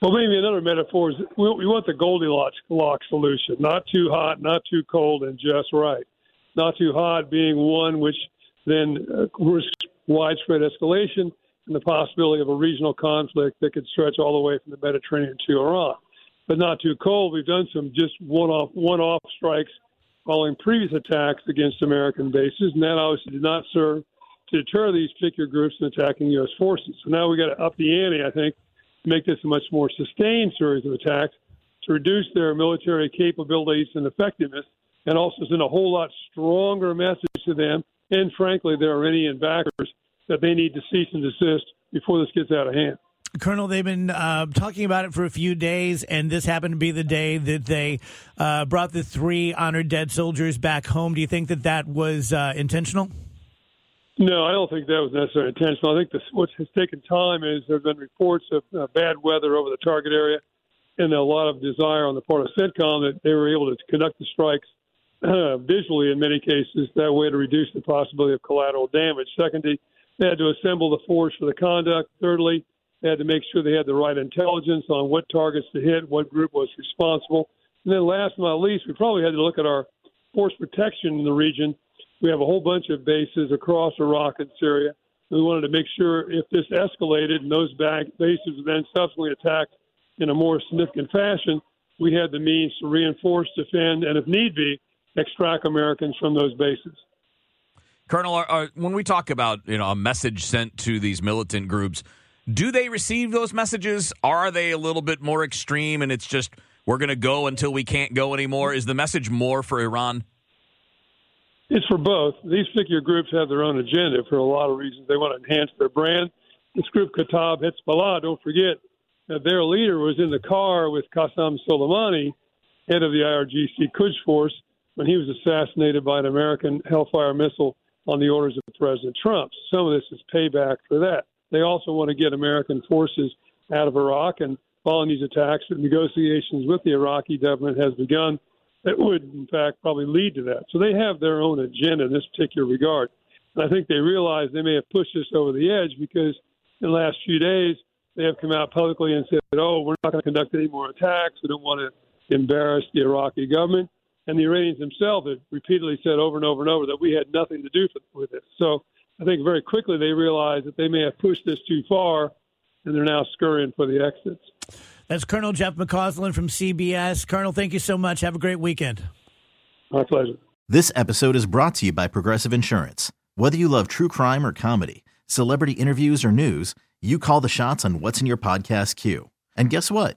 Well, 0.00 0.12
maybe 0.12 0.38
another 0.38 0.60
metaphor 0.60 1.10
is 1.10 1.16
we, 1.36 1.52
we 1.54 1.66
want 1.66 1.86
the 1.86 1.94
Goldilocks 1.94 2.56
lock 2.68 3.00
solution, 3.08 3.56
not 3.58 3.84
too 3.92 4.08
hot, 4.10 4.40
not 4.40 4.62
too 4.70 4.84
cold, 4.84 5.24
and 5.24 5.36
just 5.36 5.72
right. 5.72 6.04
Not 6.54 6.76
too 6.78 6.92
hot 6.92 7.28
being 7.28 7.56
one 7.56 7.98
which 7.98 8.16
then 8.66 8.98
uh, 9.12 9.26
risks 9.44 9.72
widespread 10.06 10.60
escalation 10.60 11.32
and 11.66 11.74
the 11.74 11.80
possibility 11.80 12.42
of 12.42 12.48
a 12.48 12.54
regional 12.54 12.94
conflict 12.94 13.56
that 13.60 13.72
could 13.72 13.86
stretch 13.92 14.16
all 14.18 14.34
the 14.34 14.46
way 14.46 14.58
from 14.62 14.72
the 14.72 14.86
Mediterranean 14.86 15.36
to 15.46 15.58
Iran. 15.58 15.94
But 16.46 16.58
not 16.58 16.80
too 16.80 16.94
cold. 17.02 17.32
We've 17.32 17.46
done 17.46 17.68
some 17.74 17.90
just 17.94 18.12
one-off 18.20 18.70
one-off 18.74 19.22
strikes 19.36 19.70
following 20.26 20.56
previous 20.56 20.92
attacks 20.92 21.42
against 21.48 21.82
American 21.82 22.30
bases, 22.30 22.72
and 22.74 22.82
that 22.82 22.98
obviously 22.98 23.32
did 23.32 23.42
not 23.42 23.64
serve 23.72 24.04
to 24.50 24.62
deter 24.62 24.92
these 24.92 25.10
particular 25.12 25.48
groups 25.48 25.74
from 25.78 25.86
attacking 25.86 26.28
U.S. 26.32 26.50
forces. 26.58 26.94
So 27.02 27.10
now 27.10 27.28
we 27.28 27.36
got 27.36 27.54
to 27.54 27.62
up 27.62 27.76
the 27.76 28.04
ante, 28.04 28.22
I 28.22 28.30
think, 28.30 28.54
to 29.04 29.08
make 29.08 29.24
this 29.24 29.38
a 29.42 29.46
much 29.46 29.64
more 29.72 29.90
sustained 29.96 30.52
series 30.58 30.84
of 30.84 30.92
attacks 30.92 31.34
to 31.84 31.92
reduce 31.92 32.26
their 32.34 32.54
military 32.54 33.10
capabilities 33.10 33.88
and 33.94 34.06
effectiveness, 34.06 34.64
and 35.06 35.18
also 35.18 35.44
send 35.48 35.60
a 35.60 35.68
whole 35.68 35.92
lot 35.92 36.10
stronger 36.30 36.94
message 36.94 37.42
to 37.44 37.54
them 37.54 37.84
and, 38.10 38.32
frankly, 38.36 38.76
their 38.78 38.96
Iranian 38.96 39.38
backers 39.38 39.92
that 40.28 40.40
they 40.40 40.54
need 40.54 40.74
to 40.74 40.80
cease 40.90 41.08
and 41.12 41.22
desist 41.22 41.64
before 41.92 42.20
this 42.20 42.28
gets 42.34 42.50
out 42.50 42.66
of 42.66 42.74
hand. 42.74 42.98
Colonel, 43.40 43.66
they've 43.66 43.84
been 43.84 44.10
uh, 44.10 44.46
talking 44.46 44.84
about 44.84 45.04
it 45.04 45.12
for 45.12 45.24
a 45.24 45.30
few 45.30 45.56
days, 45.56 46.04
and 46.04 46.30
this 46.30 46.44
happened 46.44 46.72
to 46.72 46.78
be 46.78 46.92
the 46.92 47.02
day 47.02 47.36
that 47.36 47.66
they 47.66 47.98
uh, 48.38 48.64
brought 48.64 48.92
the 48.92 49.02
three 49.02 49.52
honored 49.52 49.88
dead 49.88 50.12
soldiers 50.12 50.56
back 50.56 50.86
home. 50.86 51.14
Do 51.14 51.20
you 51.20 51.26
think 51.26 51.48
that 51.48 51.64
that 51.64 51.88
was 51.88 52.32
uh, 52.32 52.52
intentional? 52.54 53.10
No, 54.18 54.44
I 54.44 54.52
don't 54.52 54.70
think 54.70 54.86
that 54.86 55.02
was 55.02 55.10
necessarily 55.12 55.48
intentional. 55.48 55.96
I 55.96 56.00
think 56.00 56.12
this, 56.12 56.22
what 56.30 56.48
has 56.58 56.68
taken 56.78 57.00
time 57.02 57.42
is 57.42 57.62
there 57.66 57.76
have 57.76 57.82
been 57.82 57.96
reports 57.96 58.44
of 58.52 58.62
uh, 58.72 58.86
bad 58.94 59.16
weather 59.20 59.56
over 59.56 59.70
the 59.70 59.78
target 59.82 60.12
area 60.12 60.38
and 60.98 61.12
a 61.12 61.20
lot 61.20 61.48
of 61.48 61.60
desire 61.60 62.06
on 62.06 62.14
the 62.14 62.20
part 62.20 62.42
of 62.42 62.48
CENTCOM 62.56 63.12
that 63.12 63.20
they 63.24 63.32
were 63.32 63.52
able 63.52 63.74
to 63.74 63.76
conduct 63.90 64.18
the 64.20 64.26
strikes 64.32 64.68
uh, 65.24 65.56
visually 65.66 66.12
in 66.12 66.20
many 66.20 66.38
cases, 66.38 66.88
that 66.94 67.12
way 67.12 67.30
to 67.30 67.36
reduce 67.36 67.68
the 67.74 67.80
possibility 67.80 68.34
of 68.34 68.42
collateral 68.42 68.86
damage. 68.86 69.26
Secondly, 69.36 69.80
they 70.18 70.28
had 70.28 70.38
to 70.38 70.50
assemble 70.50 70.90
the 70.90 71.04
force 71.06 71.34
for 71.38 71.46
the 71.46 71.54
conduct. 71.54 72.10
Thirdly, 72.20 72.64
they 73.02 73.08
had 73.08 73.18
to 73.18 73.24
make 73.24 73.42
sure 73.52 73.62
they 73.62 73.72
had 73.72 73.86
the 73.86 73.94
right 73.94 74.16
intelligence 74.16 74.84
on 74.88 75.10
what 75.10 75.28
targets 75.30 75.66
to 75.74 75.80
hit, 75.80 76.08
what 76.08 76.30
group 76.30 76.52
was 76.54 76.68
responsible. 76.78 77.50
And 77.84 77.92
then 77.92 78.06
last 78.06 78.34
but 78.38 78.44
not 78.44 78.60
least, 78.60 78.84
we 78.86 78.94
probably 78.94 79.22
had 79.22 79.32
to 79.32 79.42
look 79.42 79.58
at 79.58 79.66
our 79.66 79.86
force 80.32 80.54
protection 80.58 81.18
in 81.18 81.24
the 81.24 81.32
region. 81.32 81.74
We 82.22 82.30
have 82.30 82.40
a 82.40 82.46
whole 82.46 82.60
bunch 82.60 82.88
of 82.90 83.04
bases 83.04 83.52
across 83.52 83.92
Iraq 83.98 84.36
and 84.38 84.50
Syria. 84.58 84.92
We 85.30 85.42
wanted 85.42 85.62
to 85.62 85.68
make 85.68 85.86
sure 85.98 86.30
if 86.30 86.48
this 86.50 86.64
escalated 86.70 87.40
and 87.40 87.50
those 87.50 87.72
back 87.74 88.06
bases 88.18 88.56
were 88.56 88.72
then 88.72 88.84
subsequently 88.96 89.32
attacked 89.32 89.74
in 90.18 90.30
a 90.30 90.34
more 90.34 90.62
significant 90.70 91.10
fashion, 91.10 91.60
we 91.98 92.12
had 92.12 92.30
the 92.30 92.38
means 92.38 92.72
to 92.80 92.88
reinforce, 92.88 93.48
defend, 93.56 94.04
and 94.04 94.16
if 94.16 94.26
need 94.26 94.54
be, 94.54 94.80
extract 95.16 95.66
Americans 95.66 96.16
from 96.18 96.34
those 96.34 96.54
bases. 96.54 96.96
Colonel, 98.08 98.34
are, 98.34 98.44
are, 98.50 98.68
when 98.74 98.92
we 98.92 99.02
talk 99.02 99.30
about 99.30 99.60
you 99.66 99.78
know 99.78 99.90
a 99.90 99.96
message 99.96 100.44
sent 100.44 100.76
to 100.78 101.00
these 101.00 101.22
militant 101.22 101.68
groups, 101.68 102.02
do 102.52 102.70
they 102.70 102.88
receive 102.90 103.30
those 103.30 103.54
messages? 103.54 104.12
Are 104.22 104.50
they 104.50 104.72
a 104.72 104.78
little 104.78 105.00
bit 105.00 105.22
more 105.22 105.42
extreme, 105.42 106.02
and 106.02 106.12
it's 106.12 106.26
just 106.26 106.54
we're 106.86 106.98
going 106.98 107.08
to 107.08 107.16
go 107.16 107.46
until 107.46 107.72
we 107.72 107.82
can't 107.82 108.12
go 108.12 108.34
anymore? 108.34 108.74
Is 108.74 108.84
the 108.84 108.94
message 108.94 109.30
more 109.30 109.62
for 109.62 109.80
Iran? 109.80 110.24
It's 111.70 111.86
for 111.86 111.96
both. 111.96 112.34
These 112.44 112.66
particular 112.74 113.00
groups 113.00 113.30
have 113.32 113.48
their 113.48 113.62
own 113.62 113.78
agenda 113.78 114.22
for 114.28 114.36
a 114.36 114.44
lot 114.44 114.70
of 114.70 114.76
reasons. 114.76 115.08
They 115.08 115.16
want 115.16 115.42
to 115.42 115.50
enhance 115.50 115.70
their 115.78 115.88
brand. 115.88 116.30
This 116.74 116.84
group, 116.88 117.12
Kataib 117.16 117.62
Hezbollah, 117.62 118.20
don't 118.20 118.42
forget 118.42 118.76
that 119.28 119.44
their 119.44 119.64
leader 119.64 119.98
was 119.98 120.16
in 120.18 120.30
the 120.30 120.40
car 120.40 120.90
with 120.90 121.06
Qasem 121.16 121.56
Soleimani, 121.66 122.34
head 122.86 123.02
of 123.02 123.12
the 123.12 123.20
IRGC 123.24 123.92
Quds 123.94 124.14
Force, 124.26 124.52
when 124.96 125.06
he 125.06 125.16
was 125.16 125.26
assassinated 125.38 126.04
by 126.04 126.18
an 126.18 126.26
American 126.26 126.82
Hellfire 126.86 127.32
missile 127.32 127.76
on 128.06 128.20
the 128.20 128.28
orders 128.28 128.56
of 128.56 128.74
President 128.78 129.16
Trump. 129.20 129.50
Some 129.70 129.86
of 129.86 129.92
this 129.92 130.04
is 130.12 130.20
payback 130.32 130.76
for 130.88 130.98
that. 131.00 131.24
They 131.50 131.60
also 131.60 131.92
want 131.92 132.08
to 132.08 132.14
get 132.14 132.32
American 132.32 132.82
forces 132.88 133.32
out 133.72 133.88
of 133.88 133.96
Iraq, 133.96 134.40
and 134.40 134.58
following 134.82 135.08
these 135.08 135.22
attacks, 135.22 135.64
the 135.68 135.76
negotiations 135.76 136.66
with 136.66 136.82
the 136.84 136.92
Iraqi 136.92 137.38
government 137.38 137.78
has 137.78 137.94
begun 137.94 138.38
that 138.84 138.98
would, 138.98 139.22
in 139.22 139.46
fact, 139.50 139.80
probably 139.80 140.04
lead 140.04 140.34
to 140.34 140.42
that. 140.42 140.64
So 140.70 140.78
they 140.78 140.92
have 140.92 141.18
their 141.18 141.40
own 141.40 141.60
agenda 141.60 142.04
in 142.04 142.12
this 142.12 142.26
particular 142.36 142.68
regard. 142.68 143.08
And 143.56 143.64
I 143.64 143.68
think 143.68 143.88
they 143.88 143.94
realize 143.94 144.48
they 144.52 144.62
may 144.62 144.74
have 144.74 144.88
pushed 144.90 145.14
this 145.14 145.26
over 145.34 145.52
the 145.52 145.70
edge 145.70 145.98
because 145.98 146.36
in 146.80 146.88
the 146.88 146.94
last 146.94 147.16
few 147.24 147.38
days, 147.38 147.76
they 148.16 148.24
have 148.24 148.36
come 148.40 148.52
out 148.52 148.70
publicly 148.72 149.14
and 149.14 149.24
said, 149.28 149.40
oh, 149.54 149.80
we're 149.80 149.94
not 150.04 150.12
going 150.12 150.22
to 150.22 150.30
conduct 150.30 150.54
any 150.54 150.68
more 150.68 150.90
attacks. 150.90 151.34
We 151.42 151.48
don't 151.48 151.62
want 151.62 151.80
to 151.80 152.34
embarrass 152.34 152.84
the 152.92 153.00
Iraqi 153.00 153.46
government. 153.46 153.88
And 154.26 154.38
the 154.38 154.44
Iranians 154.44 154.78
themselves 154.78 155.28
have 155.28 155.38
repeatedly 155.50 155.98
said 156.02 156.18
over 156.18 156.36
and 156.36 156.44
over 156.44 156.62
and 156.62 156.70
over 156.70 156.86
that 156.86 156.98
we 157.00 157.12
had 157.12 157.32
nothing 157.32 157.62
to 157.62 157.68
do 157.68 157.86
with 158.14 158.30
this. 158.30 158.42
So 158.58 158.84
I 159.20 159.24
think 159.24 159.44
very 159.44 159.62
quickly 159.62 159.98
they 159.98 160.12
realized 160.12 160.66
that 160.66 160.76
they 160.76 160.88
may 160.88 161.02
have 161.02 161.18
pushed 161.18 161.44
this 161.44 161.58
too 161.68 161.82
far 161.88 162.32
and 162.84 162.94
they're 162.94 163.04
now 163.04 163.24
scurrying 163.32 163.72
for 163.76 163.86
the 163.86 164.04
exits. 164.04 164.42
That's 165.08 165.24
Colonel 165.24 165.52
Jeff 165.52 165.74
McCausland 165.74 166.34
from 166.34 166.48
CBS. 166.48 167.26
Colonel, 167.26 167.52
thank 167.52 167.72
you 167.72 167.78
so 167.78 167.98
much. 167.98 168.20
Have 168.22 168.34
a 168.34 168.38
great 168.38 168.58
weekend. 168.60 169.02
My 169.90 170.04
pleasure. 170.04 170.38
This 170.68 170.90
episode 170.96 171.36
is 171.36 171.44
brought 171.44 171.74
to 171.76 171.86
you 171.86 171.92
by 171.92 172.08
Progressive 172.08 172.54
Insurance. 172.54 173.12
Whether 173.34 173.58
you 173.58 173.68
love 173.68 173.86
true 173.88 174.08
crime 174.08 174.46
or 174.46 174.52
comedy, 174.52 175.04
celebrity 175.26 175.72
interviews 175.72 176.24
or 176.24 176.32
news, 176.32 176.74
you 177.02 177.18
call 177.18 177.42
the 177.42 177.50
shots 177.50 177.84
on 177.84 178.00
what's 178.00 178.20
in 178.20 178.26
your 178.26 178.38
podcast 178.38 178.96
queue. 178.96 179.30
And 179.56 179.68
guess 179.68 179.90
what? 179.90 180.16